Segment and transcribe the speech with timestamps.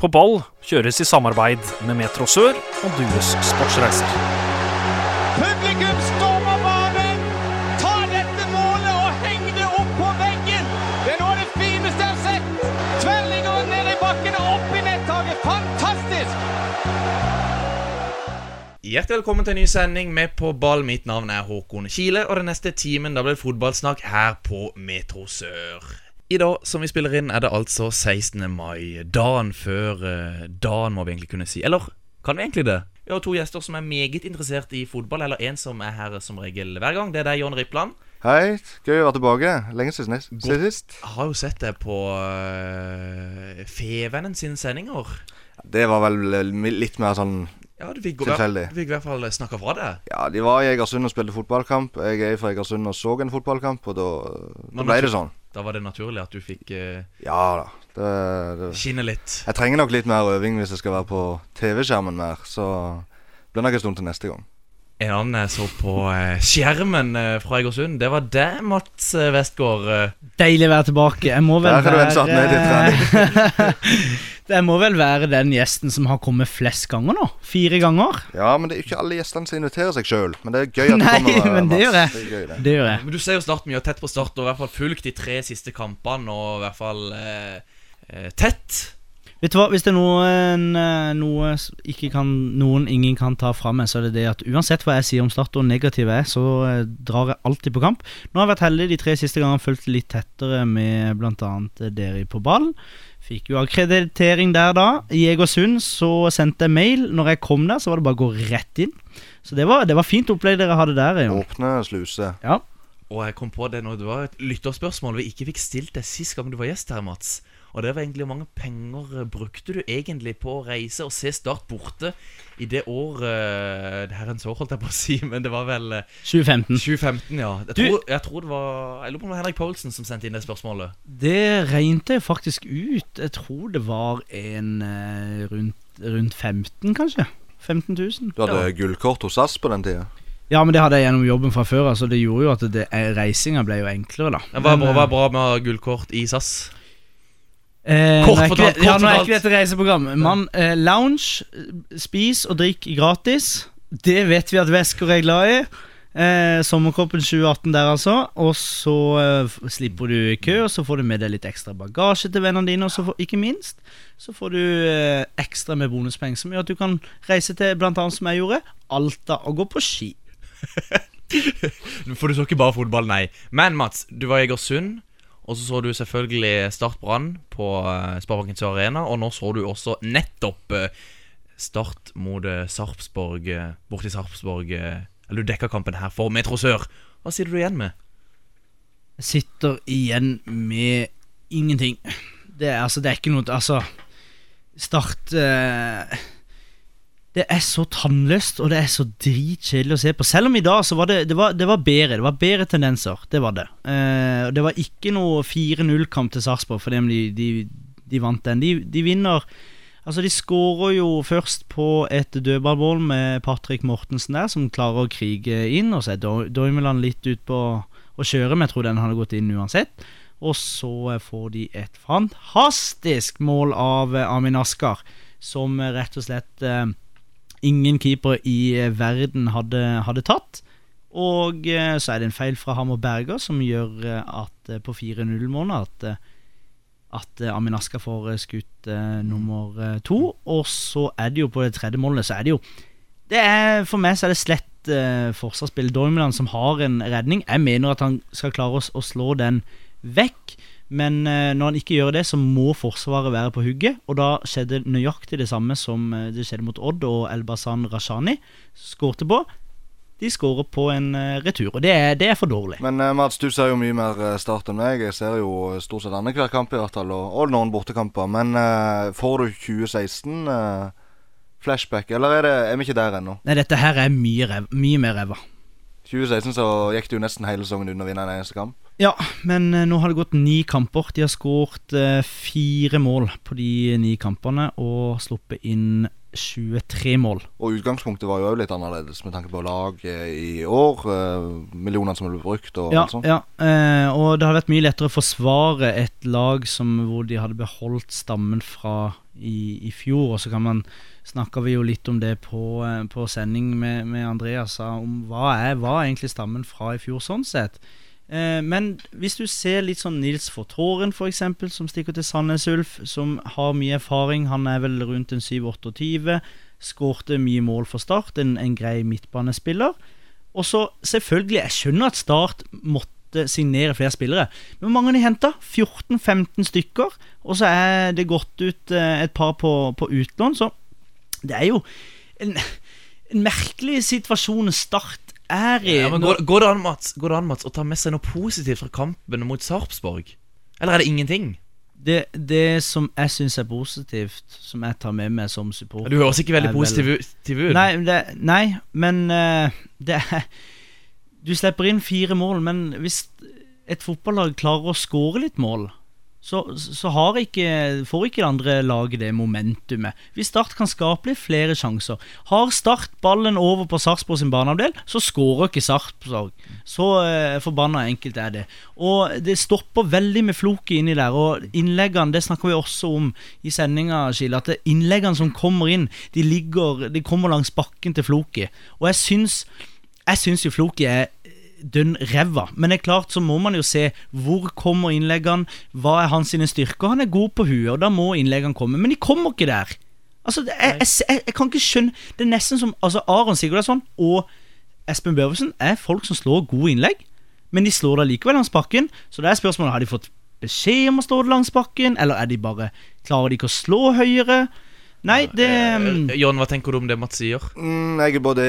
[0.00, 4.14] På ball kjøres i samarbeid med Metro Sør og Dues Sportsreiser.
[5.36, 7.20] Publikum stormer banen!
[7.82, 10.72] Ta dette målet og heng det opp på veggen!
[11.04, 12.48] Det er noe av det fineste jeg har sett!
[13.04, 15.44] Tverrligger ned i bakken og opp i nettaket.
[15.44, 16.34] Fantastisk!
[18.90, 20.80] Hjertelig velkommen til en ny sending med På ball.
[20.80, 24.70] Mitt navn er Håkon Kile, og den neste timen da blir det fotballsnakk her på
[24.80, 25.84] Metro Sør.
[26.30, 28.44] I dag som vi spiller inn, er det altså 16.
[28.54, 29.02] mai.
[29.02, 31.58] Dagen før eh, dagen, må vi egentlig kunne si.
[31.66, 31.88] Eller
[32.22, 32.76] kan vi egentlig det?
[33.02, 36.14] Vi har to gjester som er meget interessert i fotball, eller en som er her
[36.22, 37.10] som regel hver gang.
[37.10, 37.98] Det er deg, Jon Rippland.
[38.22, 39.56] Hei, gøy å være tilbake.
[39.74, 40.30] Lenge siden sist.
[40.46, 40.94] Siden sist.
[41.00, 45.10] Jeg har jo sett deg på uh, Fevennen sine sendinger.
[45.66, 47.40] Det var vel eh, litt mer sånn
[47.80, 48.66] Ja, du fikk, Tilfeldig.
[48.68, 50.08] du fikk i hvert fall snakka fra deg.
[50.12, 51.96] Ja, de var i Egersund og spilte fotballkamp.
[52.04, 54.08] Jeg er fra Egersund og så en fotballkamp, og da,
[54.76, 55.30] da ble det sånn.
[55.50, 57.64] Da var det naturlig at du fikk uh, Ja da.
[57.96, 58.10] Det,
[58.60, 58.68] det.
[58.78, 59.40] skinne litt.
[59.48, 61.22] Jeg trenger nok litt mer øving hvis jeg skal være på
[61.58, 62.66] TV-skjermen mer, så
[63.00, 64.44] det blir nok en stund til neste gang.
[65.00, 69.30] En annen jeg så på eh, skjermen eh, fra Egersund, det var deg, Mats eh,
[69.32, 69.86] Westgård.
[69.88, 70.12] eh.
[70.38, 71.30] Deilig å være tilbake.
[71.32, 73.70] Jeg må vel Der har du en satt ned i
[74.50, 77.26] Jeg må vel være den gjesten som har kommet flest ganger nå.
[77.46, 78.20] Fire ganger.
[78.34, 80.36] Ja, men det er jo ikke alle gjestene som inviterer seg sjøl.
[80.44, 81.50] Men det er gøy at du Nei, kommer.
[81.56, 81.84] men det Mats.
[81.84, 82.14] gjør jeg.
[82.14, 82.60] Det gøy, det.
[82.66, 83.02] Det gjør jeg.
[83.06, 85.12] Men Du ser jo Start mye tett på Start, og i hvert fall fulgt de
[85.16, 87.60] tre siste kampene, og i hvert fall eh,
[88.10, 88.80] eh, tett.
[89.40, 91.54] Vet du hva, Hvis det er noen, eh, noe
[91.88, 92.28] ikke kan,
[92.60, 95.24] noen ingen kan ta fra meg, så er det det at uansett hva jeg sier
[95.24, 98.02] om Start og negativ jeg er, så eh, drar jeg alltid på kamp.
[98.34, 101.54] Nå har jeg vært heldig de tre siste gangene, fulgt litt tettere med bl.a.
[101.88, 102.68] dere på ball.
[103.30, 104.88] Fikk jo akkreditering der da.
[105.14, 107.04] I Egersund så sendte jeg mail.
[107.14, 108.90] Når jeg kom der, så var det bare å gå rett inn.
[109.46, 111.20] Så det var, det var fint opplegg dere hadde der.
[111.28, 111.44] Jon.
[111.44, 112.32] Åpne sluse.
[112.42, 112.58] Ja.
[113.10, 116.06] Og jeg kom på det når det var et lytterspørsmål vi ikke fikk stilt deg
[116.06, 117.40] sist gang du var gjest her, Mats.
[117.74, 121.12] Og det var egentlig hvor mange penger eh, brukte du egentlig på å reise og
[121.14, 122.12] se Start borte
[122.60, 125.64] i det året Det er en så holdt jeg på å si, men det var
[125.68, 126.76] vel eh, 2015.
[126.76, 127.52] 2015, ja.
[127.68, 129.92] Jeg Du- tror, jeg tror det var Jeg lurer på om det var Henrik Poulsen
[129.94, 130.90] som sendte inn det spørsmålet.
[131.06, 133.12] Det regnet jeg faktisk ut.
[133.18, 137.26] Jeg tror det var en eh, rundt, rundt 15, kanskje.
[137.60, 138.32] 15 000.
[138.36, 140.06] Du hadde gullkort hos SAS på den tida.
[140.50, 141.90] Ja, men det hadde jeg gjennom jobben fra før.
[141.92, 144.40] Altså Det gjorde jo at det, eh, reisinga ble jo enklere, da.
[144.58, 146.70] Hva er bra, bra med gullkort i SAS?
[147.84, 150.10] Eh, Kort fortalt, Ja, nå er ikke dette reiseprogram.
[150.20, 151.44] Man, eh, lounge,
[151.96, 153.68] spis og drikk gratis.
[153.90, 155.62] Det vet vi at Vesker er glad i.
[156.10, 158.14] Eh, Sommerkroppen 2018 der, altså.
[158.34, 162.32] Og så eh, slipper du kø, og så får du med deg litt ekstra bagasje
[162.34, 162.86] til vennene dine.
[162.86, 163.78] Og så får, ikke minst
[164.20, 166.98] så får du eh, ekstra med bonuspenger, som gjør at du kan
[167.28, 168.60] reise til blant annet som jeg gjorde,
[168.90, 170.10] Alta og gå på ski.
[172.18, 173.28] For du så ikke bare fotball, nei.
[173.54, 174.98] Men Mats, du var i Egersund.
[175.50, 179.02] Og så så du selvfølgelig Start Brann på uh, Sparebanken Sør Arena.
[179.10, 180.92] Og nå så du også nettopp eh,
[181.58, 183.50] Start mot uh, Sarpsborg
[183.90, 184.70] borti Sarpsborg.
[184.70, 186.86] eh, eller du dekka kampen her for Metro Sør.
[187.22, 187.90] Hva sitter du igjen med?
[189.20, 191.10] Jeg sitter igjen med
[191.50, 191.98] ingenting.
[192.46, 193.82] Det er, altså, det er ikke noe Altså,
[194.80, 196.18] Start eh,
[197.36, 200.26] Det er så tannløst, og det er så dritkjedelig å se på.
[200.26, 202.16] Selv om i dag så var det, det, var, det var bedre.
[202.18, 203.20] Det var bedre tendenser.
[203.30, 203.68] Det var det.
[203.86, 207.50] Eh, det var ikke noe 4-0-kamp til Sarpsborg fordi de, de,
[208.10, 208.64] de vant den.
[208.64, 209.46] De, de vinner
[210.08, 215.10] Altså, de skårer jo først på et dødballmål med Patrick Mortensen der, som klarer å
[215.12, 215.92] krige inn.
[215.94, 219.36] Og så er Doimeland litt ut på å kjøre, men jeg tror den hadde gått
[219.36, 220.06] inn uansett.
[220.40, 225.04] Og så får de et fantastisk mål av Amin Askar,
[225.38, 226.88] som rett og slett eh,
[227.66, 230.62] ingen keeper i eh, verden hadde, hadde tatt.
[231.10, 234.94] Og eh, så er det en feil fra Hammer Berger som gjør eh, at på
[234.94, 236.28] 4-0-målet at,
[237.20, 238.90] at Amin Askar får skutt
[239.26, 240.36] nummer to.
[240.46, 242.60] Og så er det jo på det tredje målet, så er det jo
[243.30, 245.92] det er, For meg så er det slett uh, forsvarsspill.
[245.94, 247.44] Dormeland som har en redning.
[247.46, 249.60] Jeg mener at han skal klare å, å slå den
[250.02, 250.56] vekk.
[250.90, 254.00] Men eh, når han ikke gjør det, så må Forsvaret være på hugget.
[254.10, 258.40] Og da skjedde nøyaktig det samme som eh, det skjedde mot Odd og Elbasan Rashani
[258.74, 259.44] skårte på.
[260.20, 262.80] De skårer på en eh, retur, og det er, det er for dårlig.
[262.84, 265.04] Men Mats, du ser jo mye mer Start enn meg.
[265.06, 268.26] Jeg ser jo stort sett annenhver kamp i hvert fall, og, noen bortekamper.
[268.28, 268.58] Men
[269.16, 270.90] får du 2016 eh,
[271.60, 273.38] flashback, eller er, det, er vi ikke der ennå?
[273.46, 275.38] Nei, dette her er mye, rev, mye mer ræva.
[276.10, 276.66] 2016 så
[276.96, 278.74] gikk det jo nesten hele sesongen uten å vinne en eneste kamp.
[279.00, 279.14] Ja,
[279.48, 281.08] men eh, nå har det gått ni kamper.
[281.16, 287.40] De har skåret eh, fire mål på de ni kampene og sluppet inn 23 mål.
[287.58, 291.00] Og utgangspunktet var jo litt annerledes med tanke på lag i år.
[291.16, 293.26] Eh, millionene som ble brukt og Ja, alt sånt.
[293.26, 293.40] ja
[294.10, 298.12] og det hadde vært mye lettere å forsvare et lag som, hvor de hadde beholdt
[298.12, 300.36] stammen fra i, i fjor.
[300.36, 300.84] Og så kan man
[301.24, 305.80] snakka vi jo litt om det på, på sending med, med Andreas om hva er
[305.80, 307.80] hva er egentlig stammen fra i fjor, sånn sett.
[308.30, 311.42] Eh, men hvis du ser litt sånn Nils Fortåren, f.eks.,
[311.74, 316.38] som stikker til Sandnes Ulf, som har mye erfaring, han er vel rundt en 7-28,
[316.80, 319.98] skårte mye mål for Start, en, en grei midtbanespiller.
[320.54, 324.46] Og så selvfølgelig, jeg skjønner at Start måtte signere flere spillere.
[324.78, 325.50] Men hvor mange har de henta?
[325.62, 327.18] 14-15 stykker.
[327.42, 330.70] Og så er det gått ut eh, et par på, på utlån, så
[331.42, 331.82] det er jo
[332.44, 332.56] en,
[333.32, 335.96] en merkelig situasjon Start er i.
[336.00, 338.14] Ja, men går, går, det an, Mats, går det an, Mats, å ta med seg
[338.14, 340.36] noe positivt fra kampen mot Sarpsborg?
[340.80, 341.50] Eller er det ingenting?
[342.00, 346.16] det, det som jeg syns er positivt, som jeg tar med meg som supporter Du
[346.20, 347.74] høres ikke veldig vel- positiv ut-.
[347.76, 350.46] Nei, det, nei men eh, det er
[351.44, 353.22] Du slipper inn fire mål, men hvis
[353.90, 355.88] et fotballag klarer å skåre litt mål,
[356.40, 360.16] så, så ikke, får ikke det andre laget det momentumet.
[360.34, 362.16] Hvis Start kan skape litt flere sjanser.
[362.48, 366.54] Har Start ballen over på Sarpsborg sin barneavdel så skårer ikke Sarpsborg.
[366.88, 368.64] Så eh, forbanna enkelt er det.
[368.96, 371.36] Og det stopper veldig med floket inni der.
[371.36, 373.30] Og innleggene, det snakker vi også om
[373.62, 378.24] i sendinga, Skille, at innleggene som kommer inn, de ligger De kommer langs bakken til
[378.24, 378.72] floket.
[378.98, 379.64] Og jeg syns
[380.28, 381.26] Jeg syns jo floket er
[381.82, 382.68] dønn ræva.
[382.76, 386.54] Men det er klart så må man jo se hvor kommer innleggene, hva er hans
[386.54, 387.14] styrker.
[387.14, 388.98] Han er god på huet, og da må innleggene komme.
[388.98, 389.96] Men de kommer ikke der.
[390.44, 394.00] Altså, jeg, jeg, jeg, jeg kan ikke skjønne Det er nesten som Altså Aron Sigurdasson
[394.16, 394.48] og
[395.10, 397.24] Espen Børvesen er folk som slår gode innlegg,
[397.74, 399.08] men de slår det likevel langs bakken.
[399.30, 400.30] Så det er spørsmålet har de fått
[400.62, 402.90] beskjed om å slå det langs bakken, eller er de bare
[403.26, 404.68] Klarer de ikke å slå høyere?
[405.28, 405.68] Nei, det
[406.00, 407.60] mm, Eh, John, hva tenker du om det Mats sier?
[407.76, 408.64] Mm, jeg er både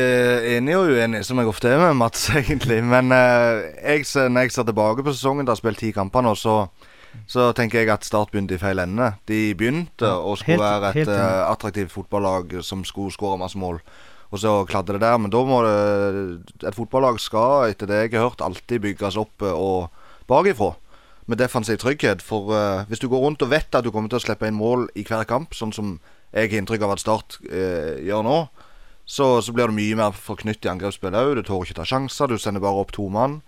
[0.58, 2.82] enig og uenig, som jeg ofte er med Mats, egentlig.
[2.84, 6.36] Men eh, jeg, når jeg ser tilbake på sesongen, da har spilt ti kamper nå,
[6.36, 6.58] så,
[7.30, 9.14] så tenker jeg at Start begynte i feil ende.
[9.32, 13.80] De begynte å skulle helt- være et eh, attraktivt fotballag som skulle skåre masse mål.
[14.32, 15.18] Og så kladde det der.
[15.20, 19.44] Men da må det Et fotballag skal, etter det jeg har hørt, alltid bygges opp
[19.44, 19.90] eh, og
[20.28, 20.74] bakifra.
[21.28, 22.20] Med defensiv trygghet.
[22.24, 24.58] For uh, hvis du går rundt og vet at du kommer til å slippe inn
[24.58, 25.94] mål i hver kamp, sånn som
[26.32, 28.38] jeg har inntrykk av at Start eh, gjør nå,
[29.06, 31.36] så, så blir du mye mer forknytt i angrepsspillet òg.
[31.36, 33.42] Du tør ikke ta sjanser, du sender bare opp to mann.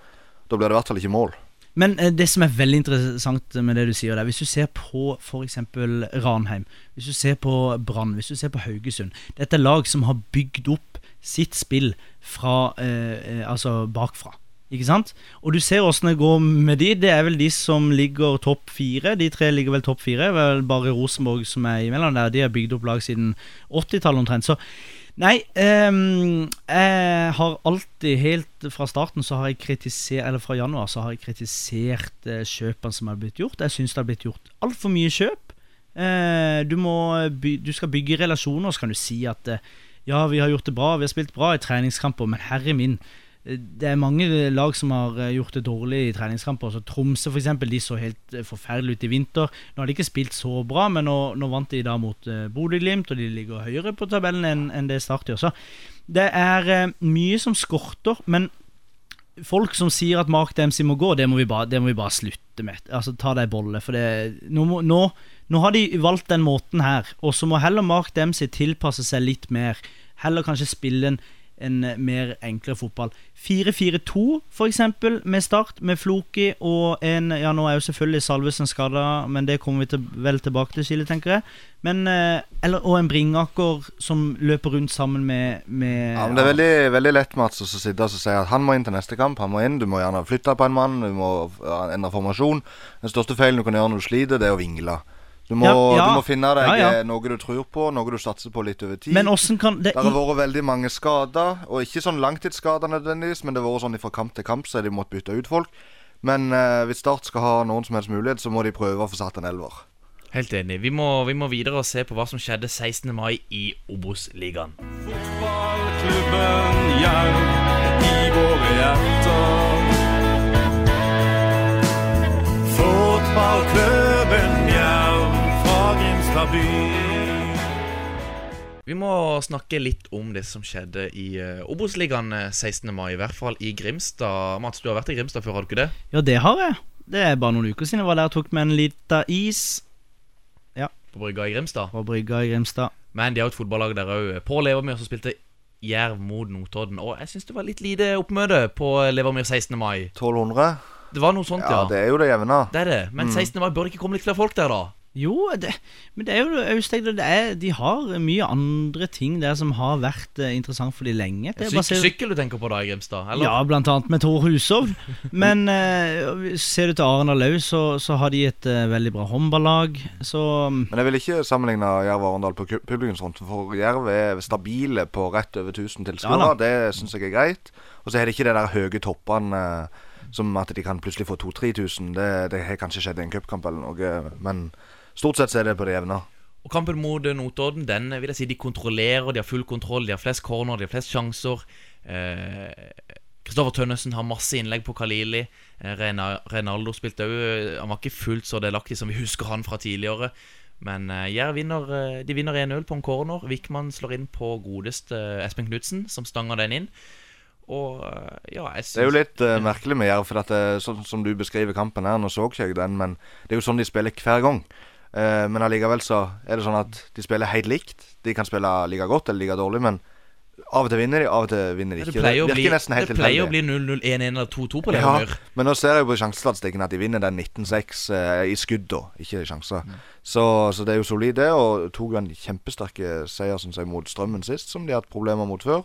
[0.51, 1.35] Da blir det i hvert fall ikke mål.
[1.79, 4.69] Men eh, det som er veldig interessant med det du sier der, hvis du ser
[4.75, 5.57] på f.eks.
[6.25, 10.05] Ranheim, hvis du ser på Brann, hvis du ser på Haugesund Dette er lag som
[10.09, 14.35] har bygd opp sitt spill fra eh, eh, Altså bakfra.
[14.73, 15.11] Ikke sant?
[15.43, 16.93] Og du ser åssen det går med de.
[16.97, 19.13] Det er vel de som ligger topp fire.
[19.19, 20.31] De tre ligger vel topp fire.
[20.33, 22.33] Vel bare Rosenborg som er imellom der.
[22.33, 23.35] De har bygd opp lag siden
[23.69, 24.49] 80-tallet omtrent.
[24.49, 24.57] Så
[25.21, 30.87] Nei, um, jeg har alltid, helt fra starten så har jeg kritisert Eller fra januar
[30.89, 33.61] så har jeg kritisert uh, kjøpene som har blitt gjort.
[33.61, 35.53] Jeg syns det har blitt gjort altfor mye kjøp.
[35.93, 36.95] Uh, du, må
[37.29, 39.61] du skal bygge relasjoner, så kan du si at uh,
[40.09, 42.97] ja, vi har gjort det bra, vi har spilt bra i treningskamper, men herre min.
[43.45, 46.73] Eh, Det er mange lag som har eh, gjort det dårlig i treningskamper.
[46.73, 49.63] Så Tromsø for eksempel, de så helt eh, forferdelig ut i vinter.
[49.73, 52.45] Nå har de ikke spilt så bra, men nå, nå vant de da mot uh,
[52.53, 55.47] Bodø-Glimt, og de ligger høyere på tabellen enn en det Start gjør.
[55.47, 55.53] Så
[56.11, 58.49] det er eh, mye som skorter, men
[59.47, 62.13] folk som sier at Mark Dempsey må gå, det må vi bare, må vi bare
[62.13, 62.83] slutte med.
[62.93, 64.99] Altså Ta deg bolle, for det nå, nå,
[65.49, 69.25] nå har de valgt den måten her, og så må heller Mark Dempsey tilpasse seg
[69.25, 69.79] litt mer.
[70.23, 71.21] Heller kanskje spille en
[71.63, 73.11] en eh, mer enklere fotball.
[73.43, 78.69] 4-4-2 for eksempel, med Start, med Floki og en Ja, nå er jo selvfølgelig Salvesen
[78.69, 81.47] skada, men det kommer vi til, vel tilbake til, Skille, tenker jeg.
[81.83, 86.43] Men, eh, eller, og en Bringaker som løper rundt sammen med, med Ja, men Det
[86.43, 89.19] er veldig, veldig lett Mats, å sitte og si at han må inn til neste
[89.19, 89.39] kamp.
[89.39, 91.51] Han må inn, Du må gjerne flytte på en mann, du må
[91.91, 92.63] endre formasjon.
[93.01, 95.01] Den største feilen du kan gjøre når du sliter, det er å vingle.
[95.53, 96.05] Du må, Ja, ja.
[96.09, 96.91] Du må finne deg Ja, ja.
[96.97, 99.13] eh, noe du tror på, noe du satser på litt over tid.
[99.13, 99.29] Men
[99.61, 103.69] kan det har vært veldig mange skader, og ikke sånn langtidsskader nødvendigvis, men det har
[103.69, 105.69] vært sånn fra kamp til kamp, så de måtte bytte ut folk.
[106.25, 109.09] Men eh, hvis Start skal ha noen som helst mulighet, så må de prøve å
[109.11, 109.83] få satt en elver.
[110.33, 110.79] Helt enig.
[110.81, 113.13] Vi må, vi må videre og se på hva som skjedde 16.
[113.13, 114.73] mai i Obos-ligaen.
[115.05, 117.37] Fotballklubben Jerv
[118.09, 120.01] i våre hjerter.
[122.79, 124.02] Fotballklubben
[126.33, 127.57] fra byen.
[128.85, 129.09] Vi må
[129.45, 132.89] snakke litt om det som skjedde i uh, Obos-ligaen eh, 16.
[132.95, 133.13] mai.
[133.13, 134.59] I hvert fall i Grimstad.
[134.63, 135.89] Mats, du har vært i Grimstad før, har du ikke det?
[136.11, 136.75] Ja, det har jeg.
[137.13, 139.61] Det er bare noen uker siden jeg var der og tok med en lita is
[140.79, 140.89] Ja.
[141.13, 141.93] På brygga i Grimstad.
[141.93, 142.91] På brygga i Grimstad.
[143.13, 144.31] Men de har jo et fotballag der òg.
[144.47, 145.35] På Levermyr som spilte
[145.83, 146.99] Jerv mot Notodden.
[146.99, 149.77] Og jeg syns det var litt lite oppmøte på Levermyr 16.
[149.79, 150.09] mai.
[150.11, 150.73] 1200?
[151.13, 151.87] Det var noe sånt, Ja, ja.
[151.91, 152.59] det er jo det jevne.
[152.73, 153.01] Det er det.
[153.13, 153.61] Men 16.
[153.61, 154.81] mai bør det ikke komme litt flere folk der, da?
[155.13, 155.69] Jo, det,
[156.17, 160.39] men det er jo Austeg, er, de har mye andre ting der som har vært
[160.41, 161.53] eh, interessant for de lenge.
[161.53, 163.29] Det er Syk sykkel du tenker på da, i Grimstad?
[163.29, 163.45] Eller?
[163.45, 164.89] Ja, blant annet med Tor Husov
[165.43, 169.27] Men eh, ser du til Arendal òg, så, så har de et eh, veldig bra
[169.29, 169.99] håndballag.
[170.25, 170.41] Så
[170.73, 174.41] mm, Men jeg vil ikke sammenligne Jerv og Arendal på ku- publikumsfronten, for Jerv er
[174.41, 176.49] stabile på rett over 1000 tilskuere.
[176.49, 177.69] Ja det syns jeg er greit.
[178.03, 180.01] Og så er det ikke de der høye toppene eh,
[180.33, 182.13] som at de kan plutselig få 2000-3000.
[182.17, 184.63] Det, det har kanskje skjedd i en cupkamp eller noe, men
[185.15, 186.21] stort sett så er det på det jevne.
[186.63, 190.07] Og Kampen mot eh, Notodden den vil jeg si de kontrollerer, de har full kontroll,
[190.07, 191.65] de har flest corner, de har flest sjanser.
[193.43, 195.43] Kristoffer Tønnesen har masse innlegg på Kalili.
[195.79, 199.65] Eh, Rena- Renaldo spilte òg Han var ikke fullt så delaktig som vi husker han
[199.67, 200.31] fra tidligere.
[200.83, 203.43] Men eh, Jerv vinner, eh, de vinner 1-0 på en corner.
[203.47, 206.87] Wickman slår inn på godeste eh, Espen Knutsen, som stanger den inn.
[207.67, 208.95] Og eh, ja, jeg synes...
[208.95, 211.75] Det er jo litt uh, merkelig med Jerv, for dette, det, sånn som du beskriver
[211.75, 213.15] kampen her, nå så ikke jeg den, men
[213.47, 214.63] det er jo sånn de spiller hver gang.
[215.13, 218.01] Eh, men allikevel så er det sånn at de spiller helt likt.
[218.25, 219.99] De kan spille like godt eller like dårlig, men
[220.69, 222.21] av og til vinner de, av og til vinner de Det ikke.
[222.21, 224.93] pleier det bli, virker nesten helt det pleier å bli 0-0, 1-1 eller 2-2 på
[224.93, 225.13] det Ja,
[225.57, 229.01] men nå ser jeg på sjansestatistikken at de vinner den 19-6 eh, i skudd, da,
[229.17, 229.81] ikke i sjanser.
[230.21, 230.43] Så,
[230.77, 231.49] så det er jo solid, det.
[231.57, 233.01] Og tok jo en kjempesterk
[233.33, 235.81] seier synes jeg, mot Strømmen sist, som de har hatt problemer mot før.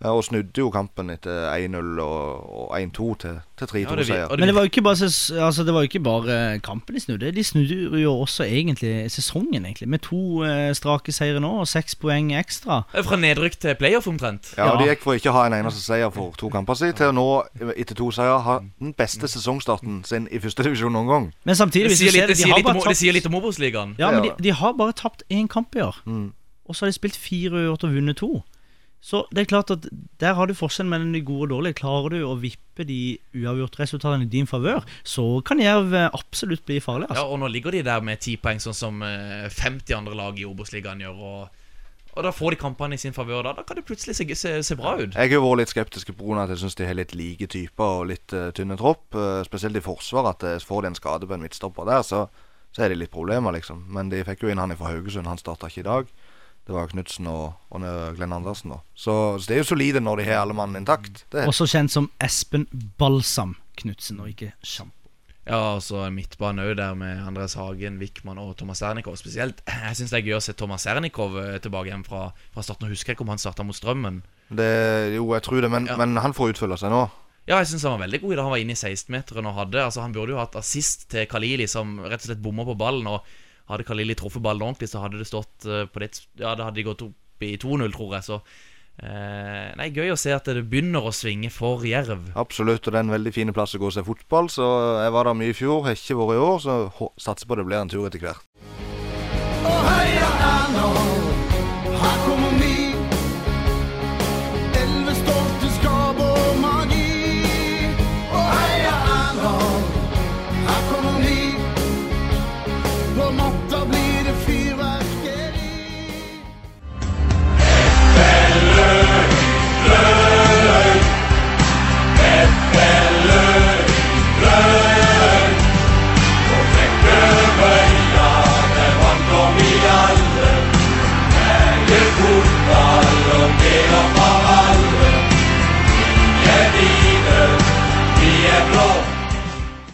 [0.00, 4.24] Og snudde jo kampen etter 1-0 og, og 1-2 til, til Ja, det, vi- 3-2-seier.
[4.30, 5.04] og Men det var jo ikke bare,
[5.42, 7.32] altså, det var jo ikke bare kampen de snudde.
[7.34, 9.88] De snudde jo også egentlig sesongen, egentlig.
[9.88, 12.82] Med to eh, strake seire nå og seks poeng ekstra.
[13.02, 14.52] Fra nedrykk til playoff, omtrent.
[14.56, 16.92] Ja, og De gikk for ikke å ha en eneste seier for to kamper si,
[16.92, 17.26] til å nå,
[17.74, 21.26] etter to seier, ha den beste sesongstarten sin i førstedivisjon noen gang.
[21.44, 23.96] Men samtidig, Det sier litt, det, de litt, om, det sier litt om Obos-ligaen.
[23.98, 25.98] Ja, men de, de har bare tapt én kamp i år.
[26.06, 26.28] Mm.
[26.68, 28.30] Og så har de spilt fire uavgjort og vunnet to.
[29.00, 29.84] Så det er klart at
[30.18, 31.78] der har du forskjellen mellom de gode og dårlige.
[31.78, 36.80] Klarer du å vippe de uavgjortresultatene i din favør, så kan Jerv eh, absolutt bli
[36.82, 37.06] farlig.
[37.12, 37.28] Ja, Altså.
[37.32, 40.46] og nå ligger de der med ti poeng, sånn som eh, 50 andre lag i
[40.48, 41.22] Obos-ligaen gjør.
[41.30, 41.64] Og,
[42.18, 43.46] og da får de kampene i sin favør.
[43.46, 45.14] Da, da kan det plutselig se, se, se bra ut.
[45.14, 48.00] Jeg har jo vært litt skeptisk av at jeg syns de har litt like typer
[48.02, 49.14] og litt uh, tynne tropp.
[49.14, 50.32] Uh, spesielt i forsvar.
[50.34, 52.26] At uh, får de en skade på en midtstopper der, så,
[52.74, 53.86] så er det litt problemer, liksom.
[53.94, 55.30] Men de fikk jo inn han fra Haugesund.
[55.30, 56.10] Han starta ikke i dag.
[56.68, 57.84] Det var Knutsen og, og
[58.18, 58.82] Glenn Andersen, da.
[58.92, 61.22] Så, så det er jo solide når de har alle mann intakt.
[61.32, 62.66] Det Også kjent som Espen
[63.00, 64.92] Balsam Knutsen, og ikke Sjampo.
[65.48, 69.16] Ja, og så en midtbane òg der med Andres Hagen, Wickman og Thomas Sernikov.
[69.16, 72.64] Spesielt Jeg syns det er gøy å se Thomas Sernikov eh, tilbake igjen fra, fra
[72.66, 72.84] starten.
[72.84, 74.20] Og husker jeg ikke om han starta mot Strømmen.
[74.52, 74.68] det,
[75.16, 75.96] jo, jeg tror det, men, Ja.
[75.96, 77.06] men han får utfylle seg nå.
[77.48, 78.44] Ja, jeg syns han var veldig god i det.
[78.44, 81.64] Han var inne i 16-meteren og hadde Altså, han burde jo hatt assist til Kalili,
[81.64, 83.08] som rett og slett bomma på ballen.
[83.08, 83.24] Og
[83.68, 86.80] hadde Kalili truffet ballen ordentlig, så hadde det stått eh, på det Ja, da hadde
[86.80, 88.26] de gått opp i 2-0, tror jeg.
[88.26, 88.40] Så
[89.04, 92.32] eh, Nei, gøy å se at det begynner å svinge for Jerv.
[92.38, 94.50] Absolutt, og det er en veldig fin plass å gå og se fotball.
[94.52, 94.66] Så
[95.04, 97.68] jeg var der mye i fjor, har ikke vært i år, så satser på det
[97.68, 98.44] blir en tur etter hvert.
[99.68, 101.17] Og heia Erna,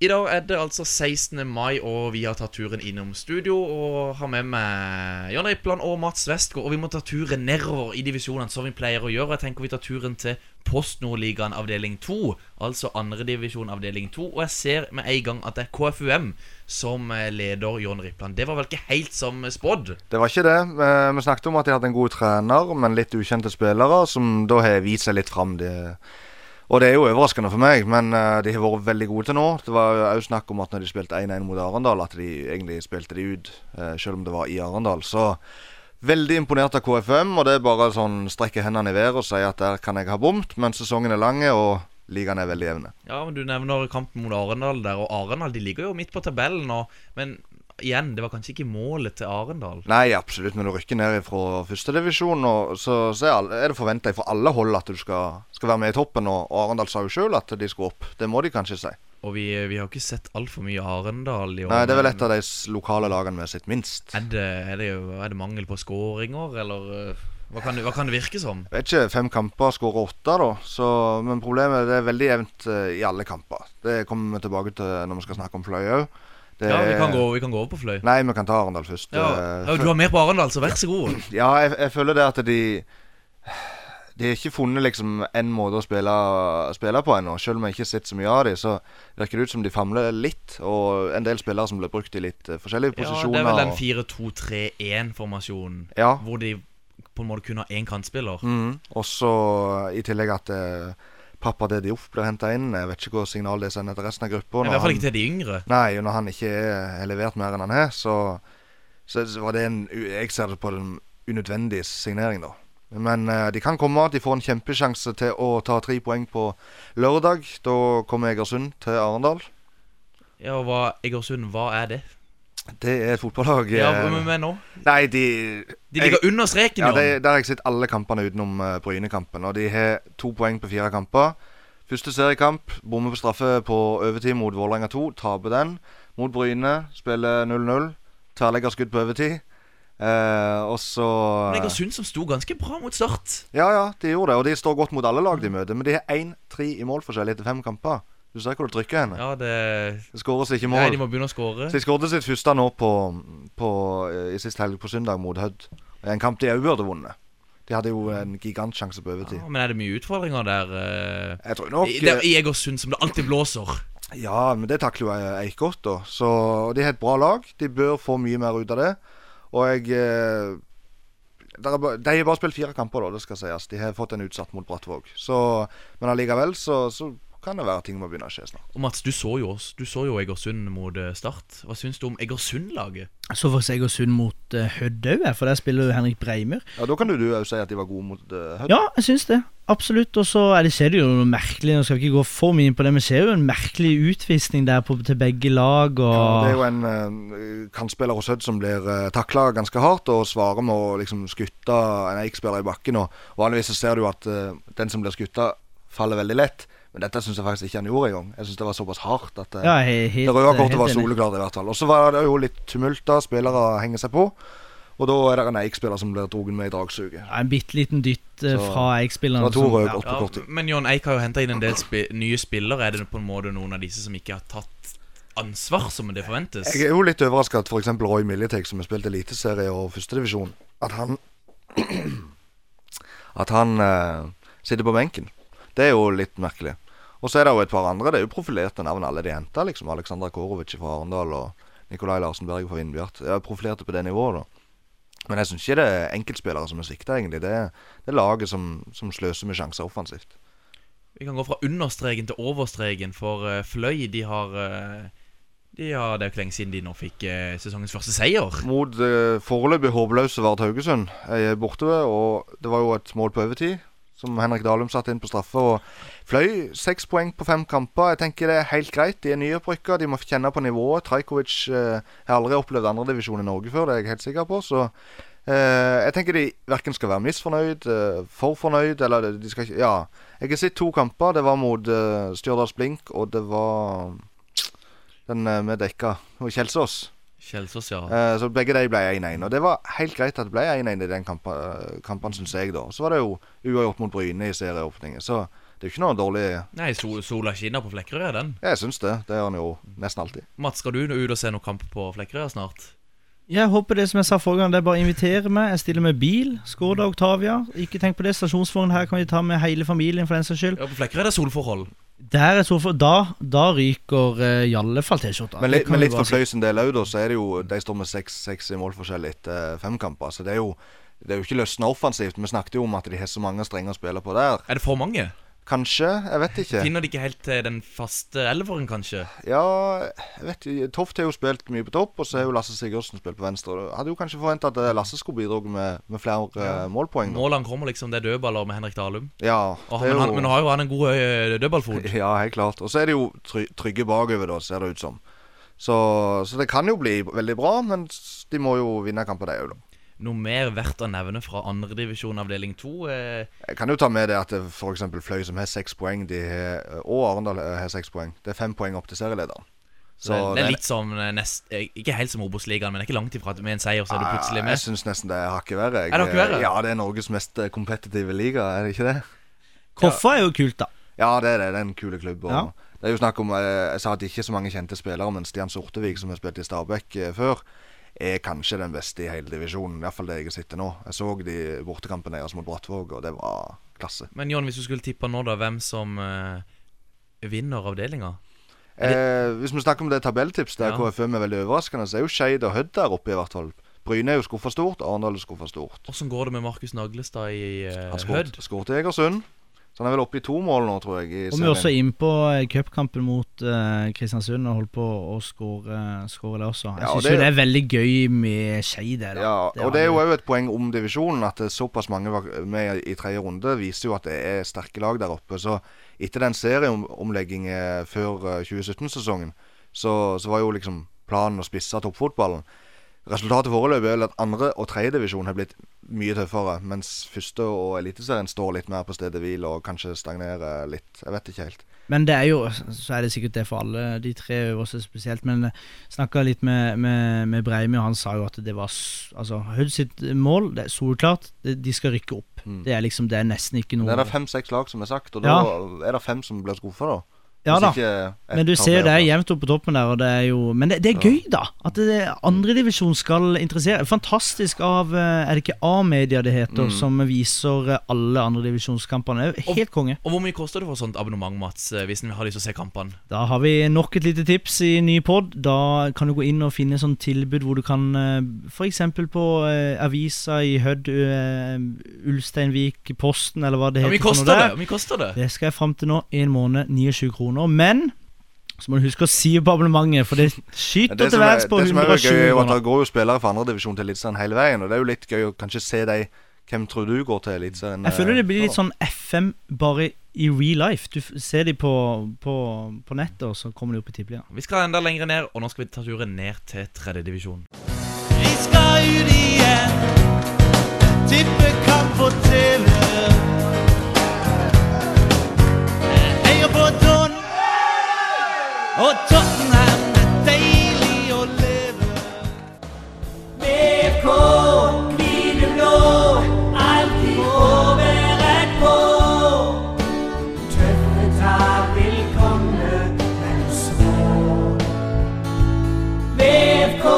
[0.04, 1.46] I dag er det altså 16.
[1.48, 5.94] mai, og vi har tatt turen innom studio og har med meg Jan Rippland og
[6.02, 6.66] Mats Westgård.
[6.66, 9.38] Og vi må ta turen nedover i divisjonene, som vi pleier å gjøre.
[9.38, 10.36] Jeg tenker vi tar turen til
[10.68, 12.18] Post Nordligaen avdeling 2,
[12.66, 14.26] altså andredivisjon avdeling 2.
[14.34, 16.28] Og jeg ser med en gang at det er KFUM
[16.66, 18.36] som eh, leder Jon Rippland.
[18.36, 19.94] Det var vel ikke helt som spådd?
[20.12, 20.58] Det var ikke det.
[20.84, 24.44] Eh, Vi snakket om at de hadde en god trener, men litt ukjente spillere, som
[24.50, 25.56] da har vist seg litt fram.
[25.64, 25.72] Det,
[26.68, 29.36] og det er jo overraskende for meg, men eh, de har vært veldig gode til
[29.38, 29.46] nå.
[29.66, 32.80] Det var jo snakk om at når de spilte 1-1 mot Arendal, at de egentlig
[32.86, 35.04] spilte de ut, eh, selv om det var i Arendal.
[35.04, 35.34] Så
[36.04, 39.40] veldig imponert av KFM, og det er bare sånn strekke hendene i været og si
[39.40, 42.92] at der kan jeg ha bomt, men sesongen er lang, og ligaen er veldig jevne.
[43.08, 46.22] Ja, men Du nevner kampen mot Arendal der, og Arendal de ligger jo midt på
[46.24, 46.70] tabellen.
[46.70, 47.38] Og, men
[47.82, 49.82] igjen, det var kanskje ikke målet til Arendal.
[49.90, 50.56] Nei, absolutt.
[50.58, 52.46] Når du rykker ned fra førstedivisjon,
[52.80, 55.98] så, så er, det forventa fra alle hold at du skal, skal være med i
[55.98, 56.30] toppen.
[56.30, 58.08] Og, Arendal sa jo sjøl at de skulle opp.
[58.20, 58.94] Det må de kanskje si.
[59.24, 61.72] Og vi, vi har ikke sett altfor mye Arendal i år.
[61.72, 62.40] Nei, det er vel et av de
[62.74, 64.10] lokale lagene vi har sett minst.
[64.16, 67.22] Er det, er, det, er det mangel på skåringer, eller øh,
[67.54, 68.64] hva kan, hva kan det virke som?
[68.66, 70.50] Jeg vet ikke, Fem kamper skårer åtte, da.
[70.66, 70.86] Så,
[71.24, 73.68] men problemet er det er veldig jevnt eh, i alle kamper.
[73.84, 76.22] Det kommer vi tilbake til når vi skal snakke om Fløy òg.
[76.60, 77.98] Det Ja, vi kan, gå, vi kan gå over på Fløy.
[78.06, 79.08] Nei, vi kan ta Arendal først.
[79.12, 81.16] Ja, Eh, ja, du har mer på Arendal, så vær så god.
[81.34, 82.58] Ja, jeg, jeg føler det at de
[84.16, 86.12] De har ikke funnet liksom en måte å spille,
[86.76, 87.32] spille på ennå.
[87.42, 88.76] Selv om jeg ikke har sett så mye av dem, så
[89.18, 90.60] virker det ut som de famler litt.
[90.62, 93.40] Og en del spillere som blir brukt i litt forskjellige posisjoner.
[93.40, 93.74] Ja, det er vel den
[94.78, 96.14] 4-2-3-1-formasjonen Ja.
[96.22, 96.54] hvor de
[97.14, 98.38] på en måte kun har én kantspiller.
[98.42, 98.78] Mm.
[98.94, 100.94] Og så i tillegg at eh,
[101.44, 102.72] pappa Daddy Off blir henta inn.
[102.74, 104.64] Jeg vet ikke hva signal det sender til resten av gruppa.
[104.64, 105.62] I hvert fall ikke til de yngre.
[105.70, 108.16] Nei, når han ikke er, er levert mer enn han er, så,
[109.06, 110.94] så var det en Jeg ser det på en
[111.28, 112.52] unødvendig signering, da.
[112.94, 114.08] Men eh, de kan komme.
[114.12, 116.50] De får en kjempesjanse til å ta tre poeng på
[117.00, 117.46] lørdag.
[117.66, 117.76] Da
[118.08, 119.42] kommer Egersund til Arendal.
[120.38, 122.00] Ja, og hva, Egersund, hva er det?
[122.64, 124.52] Det er et fotballag Ja, eh, men, men nå?
[124.86, 125.24] Nei, de
[125.92, 127.22] De ligger under streken, Ja, Jon.
[127.22, 129.44] Der har jeg sett alle kampene utenom uh, Bryne-kampen.
[129.44, 131.34] Og de har to poeng på fire kamper.
[131.90, 135.10] Første seriekamp bommer på straffe på overtid mot Vålerenga 2.
[135.20, 135.78] Taper den.
[136.16, 137.92] Mot Bryne spiller 0-0.
[138.36, 139.42] Tverrleggerskudd på overtid.
[139.94, 141.04] Eh, og så
[141.52, 143.44] Men Egersund som sto ganske bra mot Start.
[143.54, 144.38] Ja, ja, de gjorde det.
[144.38, 145.74] Og de står godt mot alle lag de møter.
[145.74, 148.00] Men de har 1-3 i målforskjell etter fem kamper.
[148.34, 149.16] Du ser hvor det trykker henne.
[149.20, 149.50] Ja, det
[150.12, 150.80] Det skåres ikke mål.
[150.82, 151.68] Nei, de må begynne å skåre.
[151.70, 152.90] Så de skåret sitt første nå på,
[153.56, 153.68] på,
[154.10, 155.68] eh, i sist helg på søndag mot Hødd.
[156.04, 157.14] En kamp de òg burde vunnet.
[157.64, 159.38] De hadde jo en gigantsjanse på overtid.
[159.40, 160.74] Ja, men er det mye utfordringer der?
[160.82, 163.70] eh, Jeg tror nok I, det, I Egersund, som det alltid blåser.
[164.18, 165.94] Ja, men det takler jo Eik godt, da.
[166.04, 167.46] Så de har et bra lag.
[167.58, 168.90] De bør få mye mer ut av det.
[169.54, 170.58] Og jeg eh,
[171.54, 173.66] der er De har bare spilt fire kamper, da, det skal sies.
[173.70, 175.06] De har fått en utsatt mot Brattvåg.
[175.16, 175.36] Så,
[176.00, 177.12] men allikevel så, så
[177.44, 178.66] kan det være ting må begynne å skje snart.
[178.74, 181.60] Og Mats, du så jo oss Du så jo Egersund mot eh, Start.
[181.64, 183.10] Hva syns du om Egersund-laget?
[183.28, 186.88] Jeg så faktisk Egersund mot uh, Hødd òg, for der spiller jo Henrik Breimer Ja,
[186.88, 188.72] Da kan du òg si at de var gode mot uh, Hødd.
[188.72, 189.40] Ja, jeg syns det.
[189.72, 190.12] Absolutt.
[190.20, 192.56] Og så er det, ser det jo noe merkelig Nå skal vi ikke gå for
[192.56, 195.96] mye inn på det, men ser jo en merkelig utvisning der på, til begge lag.
[195.96, 199.80] Og Ja, det er jo en uh, kantspiller hos Hødd som blir uh, takla ganske
[199.80, 203.00] hardt, og svarer med å liksom skutte en Eik-spiller i bakken.
[203.00, 205.54] Og Vanligvis så ser du at uh, den som blir skutta,
[205.94, 206.68] faller veldig lett.
[206.94, 208.26] Men dette syns jeg faktisk ikke han gjorde engang.
[208.38, 211.34] Jeg syns det var såpass hardt at eh, ja, helt, det røde kortet var soleklart,
[211.34, 211.70] i hvert fall.
[211.72, 213.16] Og så var det jo litt tumult da.
[213.24, 214.28] Spillere henger seg på.
[214.94, 217.18] Og da er det en Eik-spiller som blir dratt med i dragsuget.
[217.18, 219.42] Ja, en bitte liten dytt Så- fra Eik-spilleren.
[219.42, 220.28] Ja.
[220.28, 220.46] tid.
[220.46, 222.86] men John Eik har jo henta inn en del spi nye spillere.
[222.86, 224.94] Er det på en måte noen av disse som ikke har tatt
[225.36, 226.70] ansvar som det forventes?
[226.74, 227.90] Jeg er jo litt overraska at f.eks.
[227.98, 231.18] Roy Miljetek, som har spilt eliteserie og førstedivisjon, at han
[233.34, 234.30] At han uh,
[234.62, 235.28] sitter på benken.
[235.74, 236.76] Det er jo litt merkelig.
[237.24, 238.12] Og så er det jo et par andre.
[238.12, 239.64] Det er jo profilerte navn alle de jenter.
[239.64, 239.88] Liksom.
[239.88, 243.22] Aleksandra Korovic fra Arendal og Nikolai Larsen Berg fra Vindbjart.
[243.24, 244.64] Jeg er profilerte på det nivået, da.
[245.30, 247.40] Men jeg syns ikke det er enkeltspillere som er svikta, egentlig.
[247.40, 247.70] Det er,
[248.04, 250.36] det er laget som, som sløser med sjanser offensivt.
[251.16, 255.04] Vi kan gå fra understreken til overstreken, for eh, Fløy de har eh,
[255.78, 258.60] de har, Det er jo ikke lenge siden de nå fikk eh, sesongens første seier.
[258.68, 263.42] Mot uh, foreløpig håpløse Vard Haugesund er borte, og det var jo et mål på
[263.46, 263.78] overtid.
[264.14, 265.58] Som Henrik Dalum satte inn på straffe.
[265.58, 268.12] Og fløy seks poeng på fem kamper.
[268.12, 269.18] Jeg tenker det er helt greit.
[269.24, 271.04] De er nyopprykka, de må kjenne på nivået.
[271.08, 274.60] Trajkovic eh, har aldri opplevd andredivisjon i Norge før, det er jeg helt sikker på.
[274.62, 279.66] Så eh, jeg tenker de verken skal være misfornøyd, eh, for fornøyd, eller de skal
[279.66, 279.96] ikke Ja.
[280.40, 281.32] Jeg har sett to kamper.
[281.32, 284.14] Det var mot eh, Stjørdals Blink, og det var
[285.26, 286.16] den eh, med dekka.
[286.38, 287.10] Og Kjelsås.
[287.44, 288.00] Kjelsås, ja.
[288.08, 289.44] Eh, så begge de ble 1-1.
[289.44, 292.54] Og det var helt greit at det ble 1-1 i den kampen, eh, kampen syns
[292.56, 292.86] jeg, da.
[292.90, 293.36] Så var det jo
[293.68, 295.20] uavgjort mot Bryne i serieåpningen.
[295.20, 295.44] Så
[295.78, 296.44] det er jo ikke noe dårlig
[296.78, 298.54] Nei, sol, sola skinner på Flekkerøy, er den.
[298.64, 299.14] Jeg syns det.
[299.28, 300.46] Det gjør han jo nesten alltid.
[300.56, 302.94] Mats, skal du ut og se noen kamp på Flekkerøy snart?
[303.44, 305.74] Jeg håper det som jeg sa forrige gang, det er bare å invitere meg.
[305.74, 306.54] Jeg stiller med bil.
[306.64, 307.58] Skoda Octavia.
[307.76, 308.32] Ikke tenk på det.
[308.38, 310.78] Stasjonsvogn her kan vi ta med hele familien, for den saks skyld.
[310.80, 311.84] Ja, På Flekkerøy er det solforhold.
[312.18, 315.60] Der er sofa, da, da ryker uh, i alle fall T-skjorta.
[315.62, 316.26] Men, men litt for.
[316.28, 319.26] Fløy sin del òg, da, så er det jo De står med seks i målforskjell
[319.28, 320.30] etter eh, fem kamper.
[320.34, 320.74] Så det er jo
[321.24, 322.38] det er jo ikke løsna offensivt.
[322.38, 324.60] Vi snakket jo om at de har så mange strenger å spille på der.
[324.68, 325.30] Er det for mange?
[325.64, 326.08] Kanskje.
[326.28, 326.80] Jeg vet ikke.
[326.84, 329.22] Finner de ikke helt til den faste elveren, kanskje?
[329.48, 329.62] Ja,
[330.36, 330.88] jeg vet ikke.
[330.92, 333.46] Toft har jo spilt mye på topp, og så har jo Lasse Sigurdsen spilt på
[333.46, 333.78] venstre.
[333.86, 336.74] Jeg Hadde jo kanskje forventa at eh, Lasse skulle bidra med, med flere ja.
[336.92, 337.32] målpoeng.
[337.32, 337.40] Da.
[337.40, 339.30] Målene kommer liksom, det er dødballer med Henrik Dalum.
[339.40, 342.10] Ja, han, jo- men nå har jo han en god dødballfot.
[342.20, 342.84] Ja, helt klart.
[342.84, 345.16] Og så er det jo trygge bakover, da, ser det ut som.
[345.80, 345.96] Så,
[346.46, 349.72] så det kan jo bli veldig bra, men de må jo vinne kamper, de òg,
[349.72, 349.93] da.
[350.22, 353.08] Noe mer verdt å nevne fra andredivisjon avdeling to?
[353.10, 355.02] Eh, Jeg kan jo ta med det at f.eks.
[355.26, 358.30] Fløy, som har seks poeng, de har, og Arendal eh, har seks poeng.
[358.44, 359.66] Det er fem poeng opp til serielederen.
[360.16, 363.08] så det, det er litt som eh, nest, eh, Ikke helt som Obos-ligaen, men det
[363.08, 364.76] er ikke langt ifra at med en seier så er du plutselig med.
[364.76, 366.04] Jeg syns nesten det er hakket verre.
[366.06, 366.60] Er det hakket verre?
[366.62, 369.16] Ja, det er Norges mest eh, kompetitive liga, er det ikke det?
[369.98, 370.86] Koffa er jo kult, da.
[371.18, 371.72] Ja, det er det.
[371.74, 372.44] Det er en kul klubb.
[372.46, 372.64] Og Ja.
[373.04, 373.60] Det er jo snakk om eh,
[373.92, 376.64] Jeg sa at ikke så mange kjente spillere, men Stian Sortevik, som har spilt i
[376.64, 377.60] Stabæk eh, før,
[378.20, 380.00] er kanskje den beste i hele divisjonen.
[380.04, 380.92] Iallfall det jeg sitter nå.
[381.08, 384.28] Jeg så de bortekampene deres mot Brattvåg, og det var klasse.
[384.38, 386.62] Men John, hvis du skulle tippe nå, da, hvem som eh,
[387.50, 388.36] vinner avdelinga?
[388.94, 390.98] Eh, hvis vi snakker om det tabelltips der Ja.
[391.10, 393.72] KFM er veldig overraskende, så er jo Skeid og Hødd der oppe, i hvert fall.
[394.04, 395.98] Bryne er jo skuffa stort, Arendal er skuffa stort.
[396.08, 398.20] Åssen går det med Markus Naglestad i Han Hødd?
[398.20, 399.42] skåret skåret i Egersund.
[399.94, 401.28] Så han er vel oppe i to mål nå, tror jeg.
[401.30, 405.04] i Og vi er også inn på eh, cupkampen mot uh, Kristiansund og holdt på
[405.06, 405.98] å skåre
[406.32, 406.96] skåre det også.
[406.96, 409.22] Jeg Ja, syns jo det er veldig gøy med Skeid.
[409.22, 411.46] Ja, Det og det er jo òg et poeng om divisjonen.
[411.46, 415.20] At såpass mange var med i tredje runde, viser jo at det er sterke lag
[415.22, 415.62] der oppe.
[415.62, 415.78] Så
[416.18, 419.54] etter den serieomleggingen før eh, 2017-sesongen,
[419.94, 422.66] så, så var jo liksom planen å spisse toppfotballen.
[423.30, 425.74] Resultatet foreløpig er at andre- og tredjedivisjon har blitt
[426.12, 430.84] mye tøffere, mens første og eliteserien står litt mer på stedet hvil og kanskje stagnerer
[430.92, 431.22] litt.
[431.24, 431.84] Jeg vet ikke helt.
[432.12, 435.42] Men det er jo Så er det sikkert det for alle de tre øverste spesielt.
[435.44, 435.70] Men
[436.12, 439.90] snakka litt med, med, med Breimi, og han sa jo at det var Altså Hødd
[439.90, 441.48] sitt mål, det er soleklart.
[441.64, 442.60] De skal rykke opp.
[442.66, 442.82] Mm.
[442.84, 445.06] Det er liksom Det er nesten ikke noe det er det fem-seks lag som er
[445.08, 446.08] sagt, og da Ja.
[446.08, 447.20] er det fem som blir skuffa, da.
[447.64, 447.90] Ja da.
[448.54, 450.72] Men du ser jo det er jevnt oppe på toppen der, og det er jo
[450.76, 451.62] Men det, det er gøy, da!
[451.84, 454.04] At det andredivisjon skal interessere.
[454.04, 456.90] Fantastisk av eh, Er det ikke A-media det heter, Mm.
[456.92, 459.54] som viser eh, alle andredivisjonskampene?
[459.64, 460.18] Helt konge.
[460.24, 462.64] Og hvor mye koster det for sånt abonnement, Mats, eh, hvis en har lyst til
[462.64, 463.16] å se kampene?
[463.32, 465.54] Da har vi nok et lite tips i ny pod.
[465.56, 468.10] Da kan du gå inn og finne sånn tilbud hvor du kan
[468.68, 469.00] F.eks.
[469.32, 469.44] på
[470.04, 471.08] avisa i Hødd,
[472.26, 474.18] Ulsteinvik, Posten, eller hva det heter.
[474.22, 474.58] koster det?
[474.68, 474.76] der.
[474.80, 475.30] Mye koster det?
[475.38, 476.22] Det skal jeg fram til nå.
[476.32, 477.53] En måned, 29 kroner.
[477.70, 478.10] Men
[478.80, 481.46] så må du huske å si opp abonnementet, for det skyter Det til som på
[481.46, 482.74] værs på det som er 120 gøy, er at kroner.
[482.74, 484.82] det går jo spillere fra andredivisjon til Eliteserien hele veien.
[484.82, 486.24] Og det er jo litt gøy å kanskje se de
[486.64, 488.04] Hvem tror du går til Eliteserien?
[488.08, 491.10] Jeg føler det blir litt eh, sånn FM bare i real life.
[491.12, 491.92] Du ser de på,
[492.40, 492.54] på,
[493.04, 494.48] på nettet, og så kommer de opp i tippeligaen.
[494.50, 497.66] Vi skal enda lenger ned, og nå skal vi ta turen ned til tredjedivisjon.
[498.32, 499.92] Vi skal ut igjen.
[501.28, 502.88] Tippekamp på TV.
[506.48, 507.13] Jeg er på
[508.96, 510.02] og Tottenham.
[510.20, 512.10] Er deilig å leve.
[513.62, 514.26] BK,
[515.16, 515.96] blir blå,
[516.84, 518.94] alltid forberedt på.
[520.76, 522.92] Tøffe tak vil komme,
[523.40, 524.12] men så
[526.38, 527.08] VFK,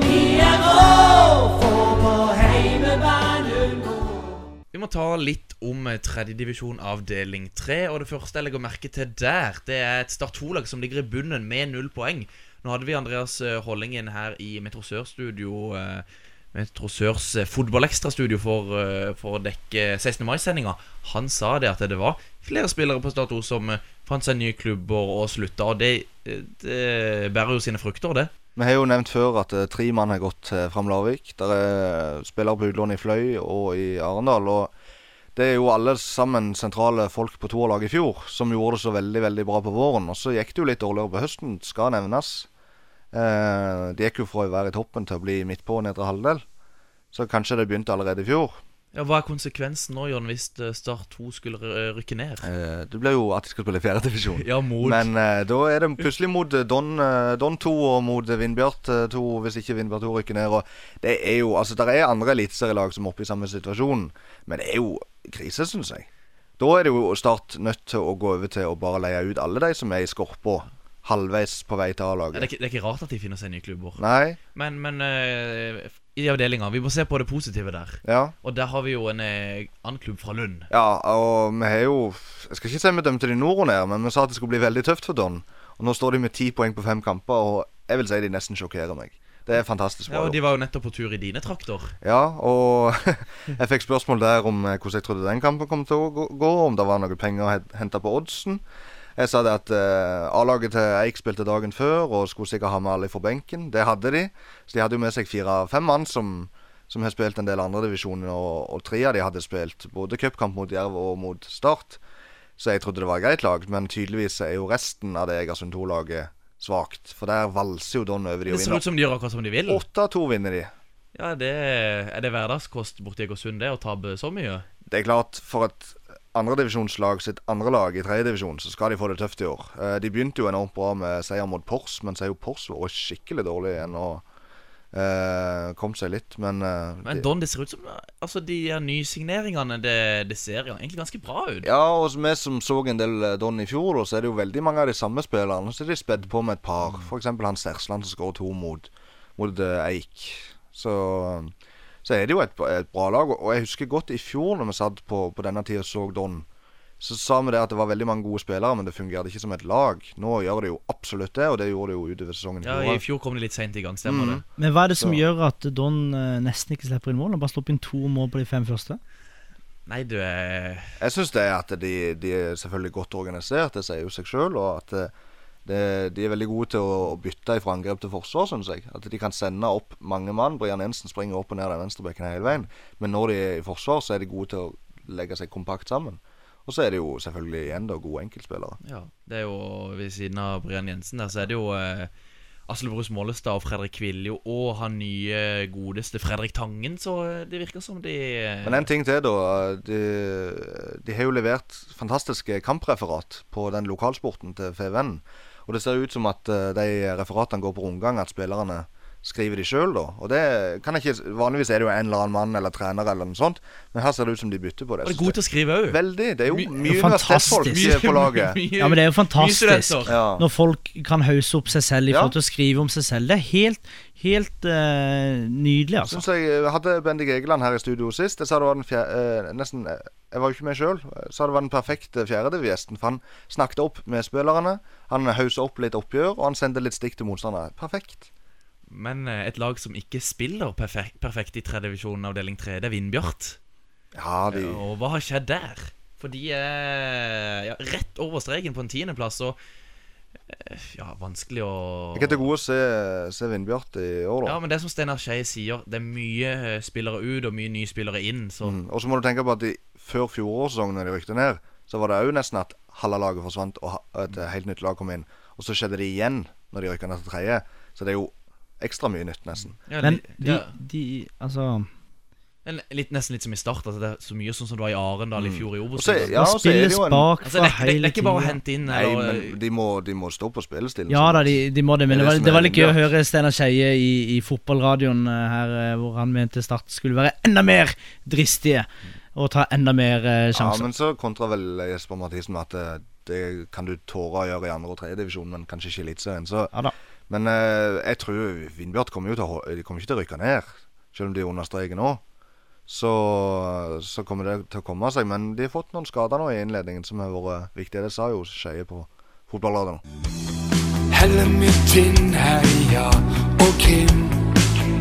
[0.00, 3.98] vi er rå, for på heimebane nå.
[4.72, 7.86] Vi må ta litt om eh, tredjedivisjon avdeling tre.
[7.90, 11.02] Og det første jeg legger merke til der, det er et Start 2-lag som ligger
[11.02, 12.24] i bunnen med null poeng.
[12.64, 15.74] Nå hadde vi Andreas eh, Hollingen her i Metro Sør-studio.
[15.78, 16.22] eh,
[16.56, 18.70] Metro Sørs fotballekstrastudio for,
[19.20, 20.22] for å dekke 16.
[20.24, 20.72] mai-sendinga.
[21.12, 23.74] Han sa det at det var flere spillere på Start 2 som
[24.08, 25.66] fant seg nye klubber og slutta.
[25.68, 25.90] Og det,
[26.24, 28.24] det bærer jo sine frukter, det.
[28.56, 31.34] Vi har jo nevnt før at tre mann har gått Fram Larvik.
[31.36, 34.48] Der er spillere på utlån i Fløy og i Arendal.
[34.48, 34.85] Og
[35.36, 38.92] det er jo alle sammen sentrale folk på toerlaget i fjor som gjorde det så
[38.94, 40.08] veldig veldig bra på våren.
[40.08, 42.30] Og så gikk det jo litt dårligere på høsten, skal nevnes.
[43.12, 46.08] Eh, de gikk jo fra å være i toppen til å bli midt på nedre
[46.08, 46.40] halvdel.
[47.12, 48.56] Så kanskje det begynte allerede i fjor.
[48.96, 51.58] Ja, Hva er konsekvensen nå, Jørn, hvis eh, Start 2 skulle
[51.98, 52.40] rykke ned?
[52.46, 54.40] Eh, det ble jo at de skal spille i fjerdedivisjon.
[54.50, 57.98] Ja, mot Men eh, da er det plutselig mot eh, Don, eh, Don 2 og
[58.06, 60.56] mot eh, Vindbjart eh, 2, hvis ikke Vindbjart 2 rykker ned.
[60.56, 64.08] Og det er jo, altså Der er andre eliteserielag som er oppe i samme situasjon,
[64.48, 64.94] men det er jo
[65.32, 66.06] krise, syns jeg.
[66.60, 69.38] Da er det jo Start nødt til å gå over til å bare leie ut
[69.42, 70.62] alle de som er i skorpa,
[71.06, 72.42] halvveis på vei til det, A-laget.
[72.48, 73.94] ikke, det er ikke rart at de finner seg nye klubber.
[74.02, 75.84] Nei, Men, men uh,
[76.16, 77.92] i avdelinga, vi må se på det positive der.
[78.08, 78.22] ja.
[78.42, 80.64] Og der har vi jo en uh, annen klubb fra Lund.
[80.72, 81.98] Ja, og vi har jo
[82.48, 84.36] Jeg skal ikke si vi dømte de nord og ned, men vi sa at det
[84.40, 85.44] skulle bli veldig tøft for Don.
[85.76, 88.32] Og nå står de med ti poeng på fem kamper, og jeg vil si de
[88.32, 89.12] nesten sjokkerer meg.
[89.46, 90.32] Det er fantastisk Ja, og.
[90.34, 91.82] De var jo nettopp på tur i dine trakter.
[92.04, 92.96] Ja, og
[93.60, 96.50] jeg fikk spørsmål der om eh, hvordan jeg trodde den kampen kom til å gå,
[96.66, 98.60] om det var noe penger å hente på oddsen.
[99.16, 102.82] Jeg sa det at eh, A-laget til Eik spilte dagen før og skulle sikkert ha
[102.82, 103.70] med alle fra benken.
[103.72, 104.26] Det hadde de.
[104.66, 106.50] Så de hadde jo med seg fire-fem mann som,
[106.90, 110.58] som har spilt en del andredivisjoner, og, og tre av de hadde spilt både cupkamp
[110.58, 112.00] mot Jerv og mot Start.
[112.58, 115.38] Så jeg trodde det var et greit lag, men tydeligvis er jo resten av det
[115.42, 117.12] Egersund 2-laget svakt.
[117.16, 119.36] For der valser jo Don over de Det og ser ut som de gjør akkurat
[119.36, 119.70] som de vil.
[119.74, 120.64] 8-2 vinner de.
[121.16, 121.52] Ja, det
[122.12, 124.60] Er det hverdagskost borti Egersund, det, å tape så mye?
[124.86, 125.94] Det er klart, for et
[126.36, 129.62] andredivisjonslag sitt andre lag i tredjedivisjon, så skal de få det tøft i år.
[129.80, 132.68] Eh, de begynte jo enormt bra med seier mot Pors, men så er jo Pors
[132.68, 134.35] vært skikkelig dårlig igjen og
[134.96, 136.36] eh, kom seg litt.
[136.42, 137.84] Men, uh, Men Don, det ser ut som
[138.24, 139.98] altså de her nysigneringene, det,
[140.30, 141.66] det ser egentlig ganske bra ut.
[141.66, 144.40] Ja, og vi som så en del eh, Don i fjor, så er det jo
[144.40, 145.72] veldig mange av de samme spillerne.
[145.72, 146.98] Så de spedd på med et par.
[147.04, 147.28] F.eks.
[147.28, 148.90] han Stersland som skårer to mot,
[149.40, 150.26] mot uh, Eik.
[150.76, 150.92] Så,
[152.02, 153.32] så er det jo et, et bra lag.
[153.36, 156.10] Og jeg husker godt i fjor, når vi satt på, på denne tida og så
[156.16, 156.42] Don,
[156.98, 159.40] så sa vi det at det var veldig mange gode spillere, men det fungerte ikke
[159.42, 160.00] som et lag.
[160.16, 162.64] Nå gjør det jo absolutt det, og det gjorde det jo utover sesongen.
[162.64, 162.94] i Ja.
[162.94, 164.30] I fjor kom det litt seint i gang, stemmer Mm.
[164.34, 164.44] det.
[164.56, 167.30] Men hva er det som Så- gjør at Don eh, nesten ikke slipper inn mål?
[167.32, 168.98] Han bare slår opp inn to mål på de fem første.
[169.88, 173.84] Nei, du er Jeg syns det er at de, de er selvfølgelig godt organisert, det
[173.84, 174.56] sier jo seg sjøl.
[174.56, 175.08] Og at eh,
[175.66, 178.82] det, de er veldig gode til å bytte fra angrep til forsvar, syns jeg.
[178.94, 180.56] At de kan sende opp mange mann.
[180.58, 182.66] Brian Jensen springer opp og ned den venstrebekken hele veien.
[183.00, 184.74] Men når de er i forsvar, så er de gode til å
[185.08, 186.18] legge seg kompakt sammen.
[186.66, 188.78] Og så er det jo selvfølgelig igjen da gode enkeltspillere.
[188.90, 189.58] Ja, det er jo
[189.94, 192.08] ved siden av Brian Jensen der, så er det jo eh,
[192.66, 197.60] Asle Brus Mollestad og Fredrik Kviljo og han nye godeste Fredrik Tangen, så eh, det
[197.62, 199.76] virker som de eh, Men en ting til, da.
[199.86, 200.00] De,
[201.06, 205.20] de har jo levert fantastiske kampreferat på den lokalsporten til FVN.
[205.66, 208.84] Og det ser ut som at eh, de referatene går på rundgang, at spillerne
[209.26, 210.04] skriver de sjøl, da.
[210.22, 210.40] Og det
[210.84, 213.38] kan jeg ikke Vanligvis er det jo en eller annen mann eller trener eller noe
[213.38, 213.58] sånt,
[213.94, 215.06] men her ser det ut som de bytter på det.
[215.06, 215.88] Og det er gode til å skrive òg.
[215.96, 216.28] Veldig.
[216.38, 218.60] Det er jo My- mye universitetsfolk på laget.
[218.76, 220.10] Ja, men det er jo fantastisk.
[220.10, 220.36] Ja.
[220.40, 223.30] Når folk kan hausse opp seg selv i forhold til å skrive om seg selv.
[223.30, 223.90] Det er helt,
[224.22, 226.20] helt uh, nydelig, altså.
[226.20, 228.42] Synes jeg jeg hadde Bendik Egeland her i studio sist.
[228.42, 229.98] Jeg sa det var den fjerde, uh, nesten eh,
[230.34, 231.02] Jeg var jo ikke med sjøl.
[231.30, 233.00] Sa det var den perfekte fjerdedivisgjesten.
[233.00, 233.20] For han
[233.52, 234.78] snakket opp med spillerne.
[235.10, 237.74] Han haussa opp litt oppgjør, og han sendte litt stikk til motstanderne.
[237.78, 238.30] Perfekt.
[238.90, 242.94] Men eh, et lag som ikke spiller perfekt, perfekt i tredjedivisjon avdeling 3, det er
[242.94, 243.56] Vindbjart.
[244.16, 245.80] Ja, de Og hva har skjedd der?
[246.16, 249.58] For de er ja, rett over streken på en tiendeplass, og
[250.38, 251.72] eh, ja, vanskelig å
[252.16, 252.78] Jeg er til gode å se,
[253.36, 254.54] se Vindbjart i år, da.
[254.54, 257.72] Ja, men det som Steinar Skei sier, det er mye eh, spillere ut og mye
[257.74, 258.86] nye spillere inn, så Mm.
[258.88, 262.00] Og så må du tenke på at de, før fjorårssesongen, når de rykte ned, så
[262.02, 262.72] var det òg nesten at
[263.02, 265.26] halve laget forsvant og et helt nytt lag kom inn.
[265.56, 267.60] Og så skjedde det igjen når de rykka ned til tredje.
[267.94, 268.30] Så det er jo
[268.84, 269.76] ekstra mye nytt, nesten.
[269.90, 271.02] ja, Men de, ja, de
[271.40, 271.84] Altså
[272.66, 273.84] litt, Nesten litt som i start.
[273.86, 275.92] Altså det er så mye sånn som det var i Arendal i fjor i Mm.
[275.94, 276.32] Og så, Obos-ligaen.
[276.32, 279.02] ja, og spilles en Altså, det, det, det er ikke bare å hente inn Nei,
[279.04, 281.12] eller, men de må, de må stå på spillestilen.
[281.14, 282.96] Ja da, de, de må det, men Det det var, det var litt gøy å
[282.96, 287.36] høre Steinar Skeie i, i fotballradioen eh, her, eh, hvor han mente Start skulle være
[287.46, 287.94] enda mer
[288.26, 288.82] dristige
[289.36, 293.06] og ta enda mer eh, Ja, men så kontra vel Jesper Mathisen med at det,
[293.30, 296.46] det kan du tåre å gjøre i andre og tredjedivisjon, men kanskje ikke i Eliteserien.
[296.50, 296.92] Så Ja da.
[297.32, 298.40] Men eh, jeg tror
[298.76, 300.72] Vindbjart kommer jo til å De kommer ikke til å rykke ned,
[301.16, 302.14] selv om de er under nå.
[302.86, 303.10] Så,
[304.02, 305.26] så kommer det til å komme seg.
[305.26, 308.06] Men de har fått noen skader nå i innledningen som har vært viktige.
[308.06, 309.02] Det sa jo Skeie på
[309.50, 309.98] fotballradioen.
[311.16, 313.08] Helle med Tinn, Herja
[313.64, 314.26] og Kim.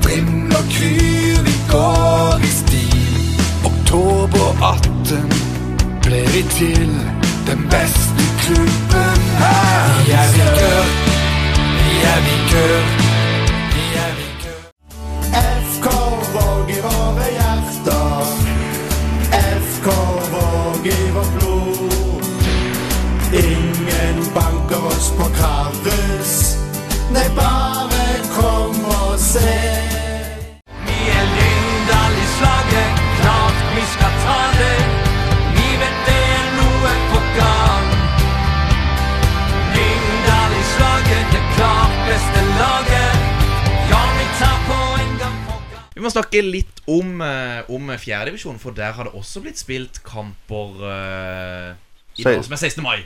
[0.02, 3.22] Brim og Kyr, vi går i stil.
[3.70, 5.30] Oktober 18
[6.06, 6.92] ble vi til
[7.50, 10.06] den beste klubben her.
[10.06, 10.85] Vi er
[12.06, 13.05] habite
[46.06, 50.84] må snakke litt om, uh, om fjerdedivisjon, for der har det også blitt spilt kamper
[50.86, 51.72] uh,
[52.16, 52.84] i dag, som er 16.
[52.86, 53.00] mai.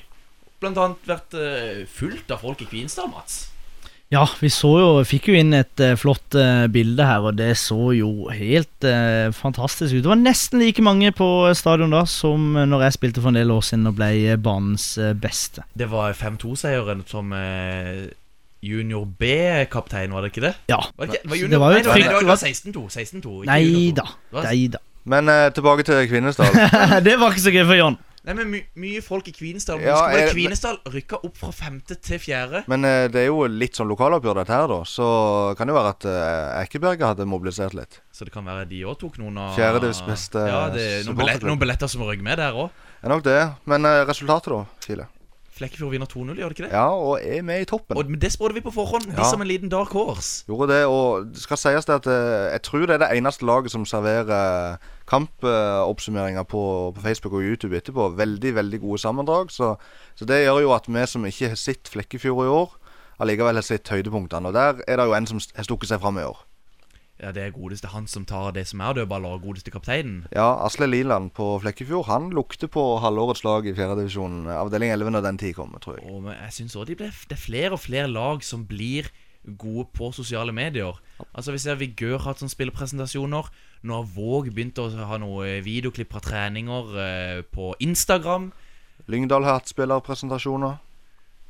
[0.59, 3.47] Blant annet vært uh, fullt av folk i Kvinesdal, Mats.
[4.09, 7.51] Ja, vi så jo, fikk jo inn et uh, flott uh, bilde her, og det
[7.61, 10.01] så jo helt uh, fantastisk ut.
[10.01, 13.37] Det var nesten like mange på stadion da som eh, når jeg spilte for en
[13.37, 15.67] del år siden og ble eh, banens eh, beste.
[15.77, 18.09] Det var 5-2-seieren som eh,
[18.61, 20.53] junior B-kaptein, var det ikke det?
[20.71, 20.81] Ja.
[20.97, 22.83] Var det, ikke, var junior, det var jo nei, det var, det var, det 16-2.
[22.97, 24.05] 16-2 ikke Nei da.
[24.43, 24.83] Nei da.
[25.09, 26.53] Men uh, tilbake til Kvinesdal.
[27.07, 27.97] det var ikke så gøy for John.
[28.27, 29.79] Nei, men my, mye folk i Kvinesdal.
[29.81, 32.65] Ja, Ja, jeg- Kvinesdal rykka opp fra femte til fjerde.
[32.69, 34.81] Men uh, det er jo litt sånn lokaloppgjør, dette her, da.
[34.85, 35.07] Så
[35.57, 38.01] kan det jo være at uh, Ekeberget hadde mobilisert litt.
[38.11, 41.17] Så det kan være de òg tok noen av Fjerdedels beste Ja, det er noen,
[41.23, 42.75] billetter, noen billetter som røyk med der òg.
[42.99, 43.39] Det er nok det.
[43.71, 45.07] Men resultatet, da, Kile?
[45.59, 46.71] Flekkefjord vinner 2-0, gjør det ikke det?
[46.73, 47.97] Ja, og er med i toppen.
[47.99, 49.09] Og Det spådde vi på forhånd.
[49.11, 50.45] De som en liten dark horse.
[50.47, 53.47] Gjorde det, og det skal sies det at eh, jeg tror det er det eneste
[53.47, 56.63] laget som serverer kampoppsummeringer på,
[56.95, 58.09] på Facebook og YouTube etterpå.
[58.17, 59.51] Veldig, veldig gode sammendrag.
[59.51, 59.75] Så,
[60.15, 62.75] så det gjør jo at vi som ikke har sett Flekkefjord i år,
[63.19, 64.51] allikevel har sett høydepunktene.
[64.51, 66.45] Og der er det jo en som har stukket seg fram i år.
[67.19, 70.21] Ja, det er godeste han som tar det som er dødballer, godeste kapteinen.
[70.31, 74.45] Ja, Asle Liland på Flekkefjord Han lukter på halvårets lag i fjerdedivisjon.
[74.47, 76.07] Avdeling 11 når den tid kommer, tror jeg.
[76.07, 79.11] Og men jeg synes også de ble, det er flere og flere lag som blir
[79.59, 80.95] gode på sosiale medier.
[81.33, 83.51] Altså Vi ser Vigør hatt sånne spillepresentasjoner.
[83.83, 88.51] Nå har Våg begynt å ha noen videoklipp fra treninger eh, på Instagram.
[89.11, 90.79] Lyngdal har hatt spillerpresentasjoner.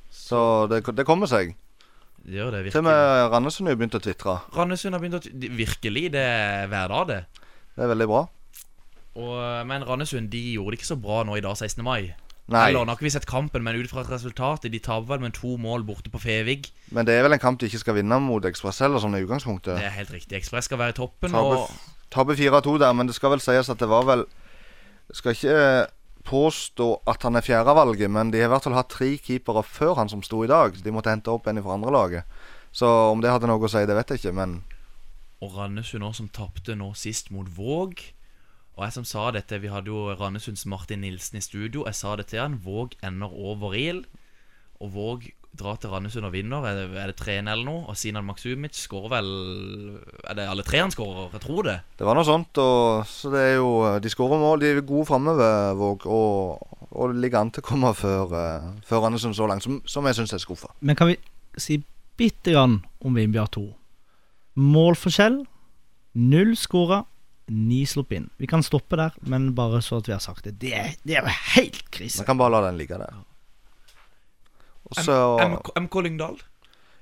[0.10, 1.53] Så det, det kommer seg.
[2.25, 4.36] Det gjør det Til og med Randesund har begynt å tvitre.
[4.55, 5.51] Randesund har begynt å tvitre.
[5.60, 7.45] Virkelig, det er hver dag, det.
[7.75, 8.23] Det er veldig bra.
[9.19, 11.84] Og, men Randesund de gjorde det ikke så bra nå i dag, 16.
[11.86, 12.12] mai.
[12.49, 15.19] Nei, Eller, nå har ikke vi sett kampen, men ut fra resultatet De taper vel
[15.21, 16.71] med to mål borte på Fevig.
[16.89, 19.21] men det er vel en kamp de ikke skal vinne mot Ekspress heller, sånn i
[19.21, 19.77] utgangspunktet.
[19.77, 20.39] Det er helt riktig.
[20.39, 21.29] Ekspress skal være i toppen.
[21.29, 21.69] Taper Og
[22.10, 24.25] tape 4-2 der, men det skal vel sies at det var vel
[25.13, 25.86] Skal ikke eh,
[26.27, 29.95] påstå at han er fjerdevalget, men de har i hvert fall hatt tre keepere før
[30.01, 30.77] han som sto i dag.
[30.84, 32.39] De måtte hente opp en fra andre laget.
[32.71, 34.62] Så om det hadde noe å si, det vet jeg ikke, men
[35.39, 38.01] Og Randesund òg, som tapte nå sist mot Våg.
[38.75, 41.86] Og jeg som sa dette, vi hadde jo Randesunds Martin Nilsen i studio.
[41.88, 42.60] Jeg sa det til han.
[42.63, 44.05] Våg ender over IL.
[44.79, 46.65] Og Våg drar til Randesund og vinner.
[46.69, 47.83] Er det, er det 3-1 eller noe?
[47.89, 49.29] Og Sinan Maksumic skårer vel
[50.29, 51.31] Er det alle tre han skårer?
[51.35, 51.77] Jeg tror det.
[51.99, 52.62] det var noe sånt.
[52.62, 53.71] Og, så det er jo
[54.03, 54.63] De skårer mål.
[54.63, 59.05] De er gode framover, Våg, og, og ligger an til å komme før, uh, før
[59.07, 60.71] Randesund så langt, som, som jeg syns er skuffa.
[60.79, 61.19] Men kan vi
[61.59, 61.81] si
[62.19, 63.65] bitte grann om Vindbjart 2?
[64.59, 65.43] Målforskjell.
[66.19, 67.03] Null skåra,
[67.53, 68.29] ni slupp inn.
[68.41, 70.57] Vi kan stoppe der, men bare så at vi har sagt det.
[70.62, 72.21] Det er, det er jo helt krise.
[72.21, 73.21] Vi kan bare la den ligge der.
[74.89, 75.15] Og så
[75.78, 76.38] MK, Lyngdal.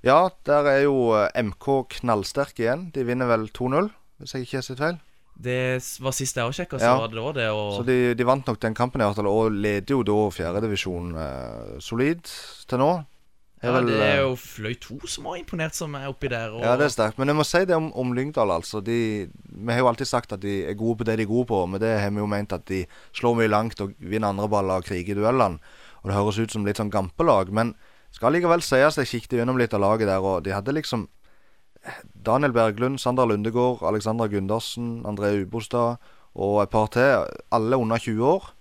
[0.06, 1.68] Ja, der er jo eh, MK
[2.00, 2.90] knallsterk igjen.
[2.96, 3.90] De vinner vel 2-0,
[4.22, 4.98] hvis jeg ikke har sett feil.
[5.38, 5.58] Det
[6.02, 6.96] var sist jeg også sjekka, så Ja.
[6.98, 7.50] var det da det.
[7.54, 10.18] Og Så de, de vant nok den kampen, i hvert fall, og leder jo da
[10.34, 12.24] fjerdedivisjon eh, solid
[12.68, 13.06] til nå.
[13.64, 16.52] Ja, vel, det er eh, jo Fløy 2 som har imponert som er oppi der.
[16.54, 17.18] Og, Ja, det er sterkt.
[17.18, 18.84] Men jeg må si det om, om Lyngdal, altså.
[18.86, 21.48] De, vi har jo alltid sagt at de er gode på det de er gode
[21.50, 22.84] på, men det har vi jo ment at de
[23.18, 25.58] slår mye langt og vinner andre baller og kriger i duellene.
[26.02, 27.76] Og det høres ut som litt sånn gampelag, men
[28.16, 31.08] skal likevel sies jeg kikket gjennom litt av laget der, og de hadde liksom
[32.14, 35.98] Daniel Berglund, Sander Lundegård, Alexandra Gundersen, André Ubostad
[36.38, 37.26] og et par til.
[37.52, 38.54] Alle under 20 år.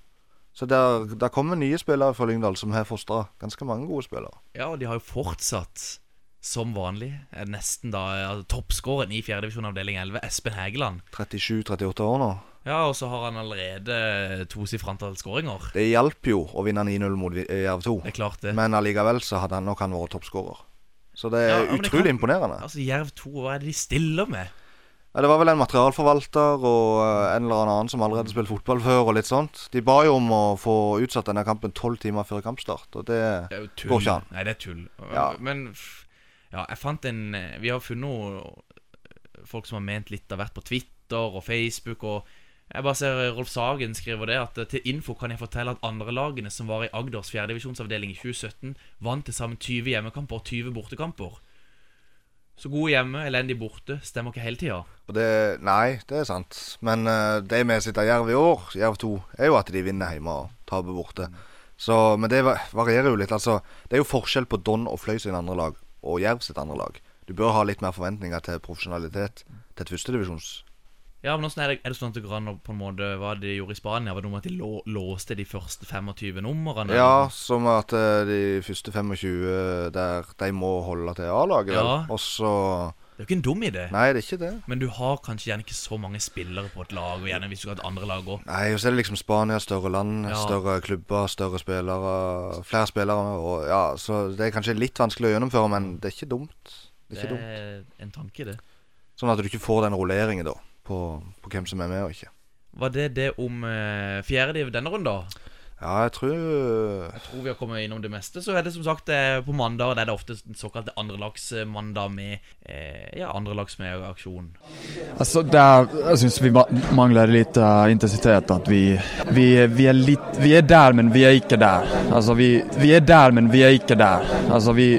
[0.57, 4.33] Så der, der kommer nye spillere fra Lyngdal som har fostra ganske mange gode spillere.
[4.57, 5.99] Ja, og de har jo fortsatt,
[6.40, 11.03] som vanlig, er nesten da altså, toppskåren i fjerdedivisjon avdeling 11, Espen Hægeland.
[11.12, 12.31] 37-38 år nå.
[12.66, 15.68] Ja, og så har han allerede tosifret antall skåringer.
[15.76, 17.96] Det hjalp jo å vinne 9-0 mot eh, Jerv 2.
[18.02, 18.55] Det er klart det.
[18.59, 20.64] Men allikevel så hadde han nok han vært toppskårer.
[21.16, 22.59] Så det Ja, er det utrolig kan- imponerende.
[22.66, 24.50] Altså, Jerv 2, hva er det de stiller med?
[25.16, 28.83] Ja, det var vel en materialforvalter og eh, en eller annen som allerede spilte fotball
[28.85, 29.07] før.
[29.07, 29.68] og litt sånt.
[29.72, 30.74] De ba jo om å få
[31.07, 32.90] utsatt denne kampen tolv timer før kampstart.
[32.98, 33.62] Og det Det.
[33.87, 34.26] Går ikke an.
[34.35, 34.83] Nei, det er tull.
[35.14, 35.31] Ja.
[35.40, 35.70] Men
[36.52, 40.52] ja, jeg fant en eh, Vi har funnet folk som har ment litt av hvert
[40.59, 42.02] på Twitter og Facebook.
[42.05, 42.24] Og
[42.74, 45.85] jeg bare ser Rolf Sagen skriver det at eh, til info kan jeg fortelle at
[45.87, 48.74] andre lagene som var i Agders fjerdedivisjonsavdeling i 2017,
[49.07, 51.38] vant til sammen 20 hjemmekamper og 20 bortekamper.
[52.57, 54.79] Så gode hjemme, elendig borte, stemmer ikke hele tida.
[55.61, 56.57] Nei, det er sant.
[56.81, 60.14] Men uh, det vi sitter Jerv i år, Jerv 2, er jo at de vinner
[60.16, 61.29] hjemme og taper borte.
[61.76, 63.35] Så, men det varierer jo litt.
[63.37, 66.57] Altså, det er jo forskjell på Don og Fløy sin andre lag og Jerv sitt
[66.59, 66.96] andre lag.
[67.29, 70.50] Du bør ha litt mer forventninger til profesjonalitet til et førstedivisjons.
[71.27, 73.07] Ja, men er det, er det sånn at det går an å på en måte
[73.19, 74.12] Hva de gjorde i Spania?
[74.15, 76.95] Var det noe med at de lå, låste de første 25 numrene?
[76.95, 81.75] Ja, som at eh, de første 25 der de må holde til A-laget.
[81.75, 81.83] vel.
[81.83, 81.97] Ja.
[82.15, 82.53] Og så
[83.17, 83.85] Det er jo ikke en dum idé.
[83.91, 84.53] Nei, det er ikke det.
[84.71, 87.62] Men du har kanskje gjerne ikke så mange spillere på et lag, og gjerne hvis
[87.65, 88.45] du har et andre lag også.
[88.47, 90.35] Nei, og så er det liksom Spania, større land, Ja.
[90.47, 92.62] større klubber, større spillere.
[92.62, 93.35] Flere spillere.
[93.41, 96.77] Og ja, så det er kanskje litt vanskelig å gjennomføre, men det er ikke dumt.
[97.09, 97.41] Det er Det ikke dumt.
[97.43, 98.59] er en tanke, det.
[99.19, 100.55] Sånn at du ikke får den rulleringen da
[100.87, 101.01] på,
[101.42, 102.33] på hvem som er med og ikke.
[102.77, 105.37] Var det det om eh, fjerdediv denne runden?
[105.77, 108.40] Ja, jeg tror Jeg tror vi har kommet innom det meste.
[108.40, 112.14] Så er det som sagt eh, på mandag det er det ofte den såkalte andrelagsmandag
[112.14, 114.49] med eh, Ja, andrelags med aksjon.
[115.18, 116.55] Altså, der, jeg syns vi
[116.96, 118.51] mangler litt lite eh, intensitet.
[118.57, 118.96] At vi,
[119.37, 121.85] vi, vi, er litt vi er der, men vi er ikke der.
[122.09, 124.25] Altså, vi, vi er der, men vi er ikke der.
[124.49, 124.94] Altså, vi,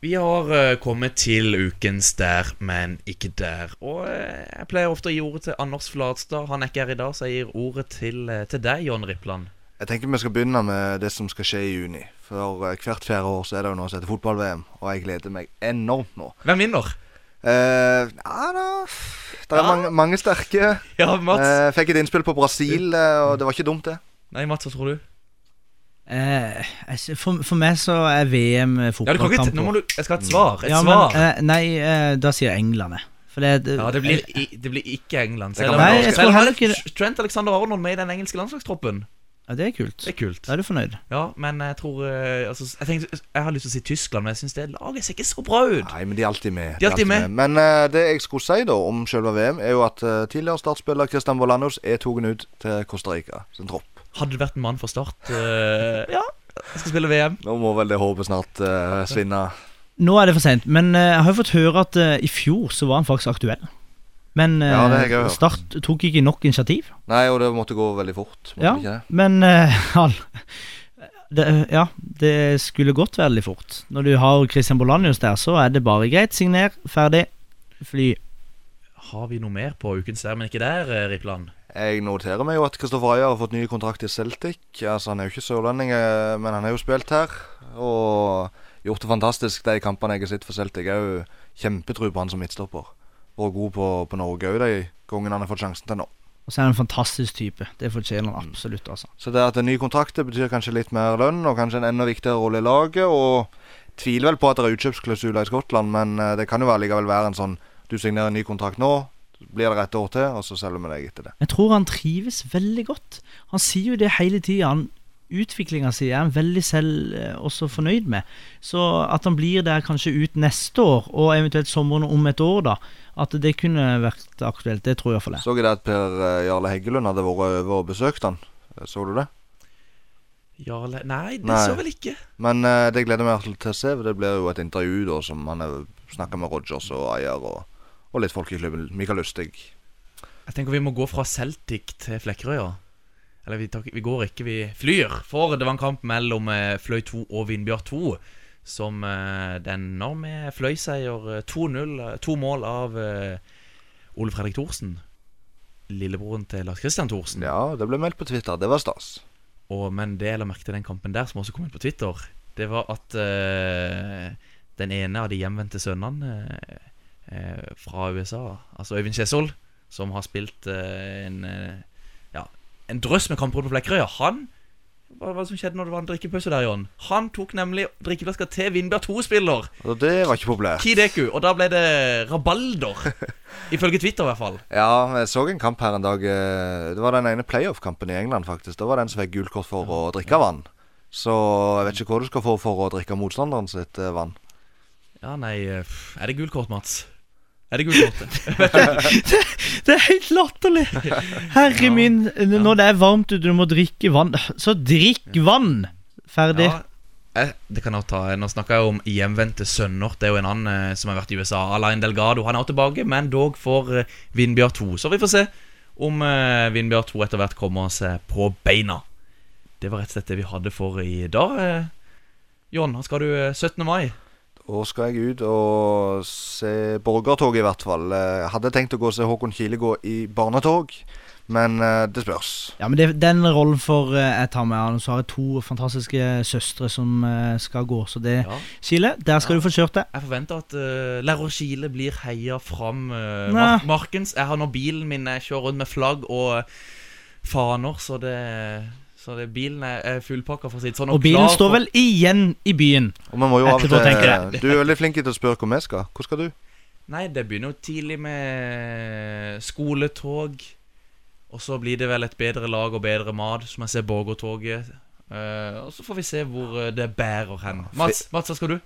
[0.00, 3.74] Vi har eh, kommet til ukens der, men ikke der.
[3.84, 6.46] Og eh, jeg pleier ofte å gi ordet til Anders Flatstad.
[6.48, 9.04] Han er ikke her i dag, så jeg gir ordet til, eh, til deg, John
[9.04, 9.50] Rippland.
[9.80, 12.00] Jeg tenker vi skal begynne med det som skal skje i juni.
[12.24, 15.36] For hvert fjerde år så er det jo noe som heter fotball-VM, og jeg gleder
[15.36, 16.32] meg enormt nå.
[16.48, 16.90] Hvem vinner?
[17.40, 19.62] Uh, ja da Det er Ja.
[19.64, 20.74] mange, mange sterke.
[21.00, 21.44] Ja, Mats.
[21.44, 23.96] Uh, fikk et innspill på Brasil, uh, og det var ikke dumt, det.
[24.36, 25.09] Nei, Mats, hva tror du?
[26.10, 26.70] Eh,
[27.14, 30.26] for, for meg så er VM Ja, eh, nå må du, Jeg skal ha et
[30.26, 30.64] svar.
[30.64, 31.14] Et Ja, svar.
[31.14, 33.06] Men, eh, nei, eh, da sier jeg England, jeg.
[33.30, 35.54] For det, det, Ja, det blir, i, det blir ikke England.
[35.54, 36.74] Det Selv om, Nei, jeg skal heller ikke.
[36.98, 39.04] Trent Alexander Arnold med i den engelske landslagstroppen.
[39.48, 39.96] ja, det er kult.
[40.02, 40.46] Det er kult.
[40.46, 40.96] Da er du fornøyd.
[41.10, 44.24] Ja, men jeg tror eh, altså, jeg, tenkte, jeg har lyst til å si Tyskland,
[44.24, 45.86] men jeg syns det laget ser ikke så bra ut.
[45.94, 46.74] Nei, men de er alltid med.
[46.80, 47.28] De er alltid med.
[47.38, 50.58] Men uh, det jeg skulle si da om selve VM, er jo at uh, tidligere
[50.58, 53.86] startspiller Christian Volanus er tatt ut til Costa Rica sin tropp.
[54.18, 56.22] Hadde det vært en mann for Start eh, Ja,
[56.60, 57.36] jeg skal spille VM.
[57.46, 59.44] Nå må vel det håpet snart uh, svinne.
[60.00, 62.28] Nå er det for sent, men eh, jeg har jo fått høre at eh, i
[62.32, 63.62] fjor så var han faktisk aktuell.
[64.38, 65.34] Men eh, Ja, det har jeg hørt.
[65.34, 66.88] Start tok ikke nok initiativ.
[67.10, 68.54] Nei, og det måtte gå veldig fort.
[68.56, 69.16] Måtte Ja, ikke det?
[69.20, 70.16] men eh, han
[71.30, 71.84] det, Ja,
[72.24, 72.34] det
[72.64, 73.82] skulle gått veldig fort.
[73.92, 76.32] Når du har Christian Bolanius der, så er det bare greit.
[76.34, 77.26] Signer, ferdig,
[77.86, 78.14] fly.
[79.12, 81.52] Har vi noe mer på ukens der, men ikke der, eh, Rippland?
[81.70, 84.58] Jeg noterer meg jo at Kristoffer Ayer har fått ny kontrakt i Celtic.
[84.82, 87.30] Altså, Han er jo ikke sørlending, eh, men han har jo spilt her.
[87.76, 88.50] Og
[88.82, 90.86] gjort det fantastisk de kampene jeg har sett for Celtic.
[90.86, 92.90] Jeg har jo kjempetro på han som midtstopper.
[93.38, 96.08] Vært god på, på Norge òg de gangene han har fått sjansen til nå.
[96.46, 97.66] Og så er han en fantastisk type.
[97.78, 99.06] Det fortjener han absolutt, altså.
[99.16, 101.86] Så det at en ny kontrakt det betyr kanskje litt mer lønn, og kanskje en
[101.92, 103.06] enda viktigere rolle i laget.
[103.06, 103.46] Og
[104.00, 107.06] tviler vel på at det er utkjøpsklausuler i Skottland, men eh, det kan jo allikevel
[107.06, 107.58] være en sånn
[107.90, 109.08] Du signerer en ny kontrakt nå,
[109.48, 111.34] blir det et år til, og så selger vi deg etter det.
[111.42, 113.20] Jeg tror han trives veldig godt.
[113.54, 114.74] Han sier jo det hele tida.
[115.30, 118.26] Utviklinga si er han veldig selv eh, også fornøyd med.
[118.60, 122.64] Så at han blir der kanskje ut neste år, og eventuelt sommeren om et år,
[122.66, 122.76] da.
[123.20, 124.84] At det kunne vært aktuelt.
[124.86, 125.44] Det tror jeg iallfall jeg.
[125.44, 128.40] Så jeg det at Per eh, Jarle Heggelund hadde vært over og besøkt han.
[128.76, 129.28] Eh, Så du det?
[130.60, 131.62] Jarle Nei, det Nei.
[131.64, 132.12] så vel ikke.
[132.36, 133.94] Men uh, det gleder jeg meg til å se.
[133.96, 135.62] For det blir jo et intervju da som han
[136.12, 137.62] snakker med Rogers og eier og,
[138.10, 138.88] og litt folk i klubben.
[138.96, 139.52] Mikael Lustig.
[140.46, 142.72] Jeg tenker vi må gå fra Celtic til Flekkerøya.
[143.46, 145.20] Eller vi, tar, vi går ikke, vi flyr.
[145.26, 148.16] For det var en kamp mellom eh, Fløy 2 og Vindbjart 2.
[148.70, 149.04] Som
[149.64, 151.94] denne med Fløy-seier eh, 2-0.
[152.04, 153.54] eh, To mål av eh,
[154.20, 154.98] Ole Fredrik Thorsen.
[155.90, 157.42] Lillebroren til Lars Christian Thorsen.
[157.46, 158.58] Ja, det ble meldt på Twitter.
[158.60, 159.18] Det var stas.
[159.70, 161.82] Og, men det jeg la merke til den kampen der, som også kom ut på
[161.82, 162.18] Twitter,
[162.58, 164.30] det var at uh,
[164.80, 166.89] den ene av de hjemvendte sønnene eh, eh,
[167.78, 169.52] fra USA, altså Øyvind Kjesol,
[169.90, 171.76] som har spilt eh, en eh,
[172.34, 172.44] Ja,
[172.90, 174.48] en drøss med kamper på Flekkerøya, han
[175.18, 176.84] hva det som skjedde når det var en drikkepause der, Jon?
[177.08, 180.84] Han tok nemlig drikkeflaska til Vindbjørn 2-spiller, Og det var ikke populært.
[180.84, 182.94] Kideku, og da ble det rabalder.
[183.74, 184.60] Ifølge Twitter, i hvert fall.
[184.70, 184.86] Ja,
[185.18, 186.22] jeg så en kamp her en dag.
[186.22, 188.78] eh, Det var den ene playoff-kampen i England, faktisk.
[188.78, 190.62] Da var det en som fikk gult kort for å drikke vann.
[191.10, 194.36] Så jeg vet ikke hva du skal få for å drikke motstanderen sitt eh, vann.
[195.26, 197.00] Ja, nei eh, Er det gult kort, Mats?
[197.70, 199.32] Er det gult kort?
[199.86, 200.84] Det er helt latterlig!
[201.54, 205.84] Herre min, når det er varmt ute, du må drikke vann, så drikk vann!
[206.30, 206.66] Ferdig.
[206.66, 206.80] Ja,
[207.34, 208.20] jeg, det kan jeg ta.
[208.38, 210.14] Nå snakker jeg om hjemvendte sønner.
[210.18, 211.64] Det er jo en annen eh, som har vært i USA.
[211.74, 212.44] Alain Delgado.
[212.46, 214.88] Han er også tilbake, men dog for eh, Vindbjørn 2.
[215.02, 215.42] Så vi får se
[216.06, 219.00] om eh, Vindbjørn 2 etter hvert kommer seg på beina.
[219.82, 221.58] Det var rett og slett det vi hadde for i dag.
[221.66, 221.90] Eh.
[222.74, 223.82] Jon, hva skal du eh, 17.
[223.86, 224.12] mai?
[224.70, 228.12] Da skal jeg ut og se borgertog, i hvert fall.
[228.14, 230.92] Eh, Jeg hadde tenkt å gå og se Håkon Kile gå i barnetog,
[231.50, 232.50] men eh, det spørs.
[232.78, 235.00] Ja, men det, Den rollen får eh, jeg ta med han.
[235.02, 238.04] Så har jeg to fantastiske søstre som eh, skal gå.
[238.06, 238.60] Så det Ja.
[238.80, 239.60] Kile, der skal Ja.
[239.60, 240.06] du få kjørt deg.
[240.14, 244.36] Jeg forventer at uh, lærer Kile blir heia fram uh, mar markens.
[244.38, 246.64] Jeg har nå bilen min, jeg kjører rundt med flagg og eh,
[247.42, 248.38] faner, så det
[249.20, 251.12] så det, bilen er, fullpakka, for å si det sånn.
[251.12, 253.10] Og bilen klar står vel igjen i byen.
[253.28, 254.60] Og man må jo av og til.
[254.62, 256.06] Du er veldig flink til å spørre hvor vi skal.
[256.16, 256.46] Hvor skal du?
[257.10, 260.62] Nei, det begynner jo tidlig med skoletog.
[261.50, 264.88] Og så blir det vel et bedre lag og bedre mat, som jeg ser Borgertoget.
[265.30, 267.84] Uh, og så får vi se hvor eh, det bærer hen.
[267.98, 268.78] Mats, Mats, hva skal du?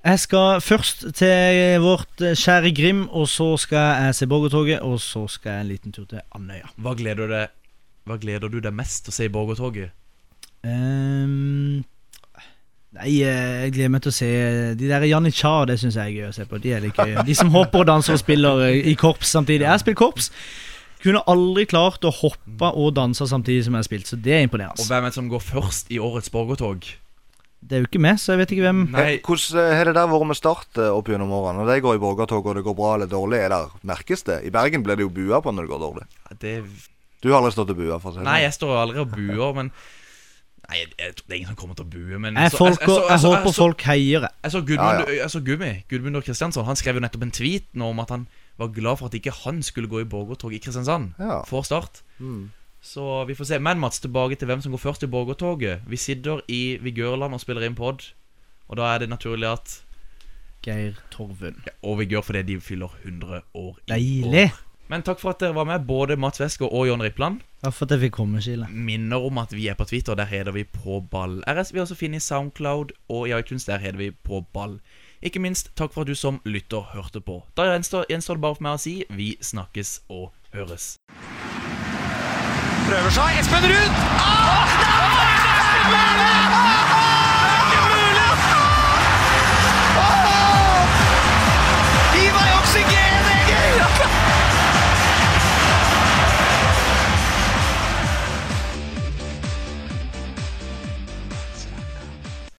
[0.00, 5.00] Jeg skal først til vårt eh, kjære Grim, og så skal jeg se Borgertoget, og
[5.00, 6.70] så skal jeg en liten tur til Andøya.
[6.80, 7.52] Hva gleder du deg,
[8.08, 9.90] hva gleder du deg mest til å se i Borgertoget?
[10.64, 11.82] Um,
[12.96, 14.30] nei, eh, jeg gleder meg til å se
[14.80, 15.52] de der Janitsja.
[15.70, 16.60] Det syns jeg er gøy å se på.
[16.62, 17.14] De er litt gøy.
[17.26, 19.64] De som hopper og danser og spiller eh, i korps samtidig.
[19.66, 20.30] Jeg har spilt korps.
[21.00, 24.42] Kunne aldri klart å hoppe og danse samtidig som jeg har spilt, så det er
[24.44, 24.82] imponerende.
[24.82, 26.84] Og hvem er det som går først i årets Borgertog?
[27.60, 28.78] Det er jo ikke meg, så jeg vet ikke hvem.
[28.92, 31.60] Nei, Eh, Hvordan har det der vært med Start opp gjennom årene?
[31.60, 34.38] Når de går i borgertog og det går bra eller dårlig, er det merkes det?
[34.48, 36.06] I Bergen blir det jo bua på når det går dårlig.
[36.28, 36.54] Ja, det
[37.22, 38.46] Du har aldri stått og bua, for å si det Nei, sånn.
[38.48, 39.72] jeg står aldri og buer, men
[40.70, 42.78] Nei, jeg, jeg, det er ingen som kommer til å bue, men Jeg, så- folk,
[42.80, 44.20] jeg, så- jeg, jeg, så- håper så- folk heier.
[44.20, 44.30] jeg.
[44.44, 46.64] Jeg så Gudmund, Ja, jeg så Gummi, Gudmundur Kristiansson.
[46.64, 48.26] Han skrev jo nettopp en tweet nå om at han
[48.58, 51.42] var glad for at ikke han skulle gå i borgertog i Kristiansand Ja.
[51.42, 52.02] for Start.
[52.20, 52.50] Mm.
[52.82, 53.58] Så vi får se.
[53.58, 55.80] Men Mats, tilbake til hvem som går først i borgertoget.
[55.88, 58.12] Vi sitter i Vigørland og spiller inn pod,
[58.68, 59.82] og da er det naturlig at
[60.62, 61.66] Geir Torvund.
[61.82, 64.52] Og vi gjør fordi de fyller 100 år i Deilig.
[64.90, 67.44] Men takk for at dere var med, både Mats Westgård og John Rippland.
[67.62, 68.66] Takk for at jeg fikk komme, Kile.
[68.74, 71.70] Minner om at vi er på Twitter, der heter vi På ball RS.
[71.72, 74.80] Vi har også funnet i Soundcloud og i iTunes, der heter vi På ball.
[75.22, 77.38] Ikke minst takk for at du som lytter hørte på.
[77.54, 80.96] Da gjenstår gjenstår det bare for meg å si vi snakkes og høres.
[82.88, 83.38] Prøver seg.
[83.44, 84.02] Espen Ruud!
[84.18, 86.69] Ah,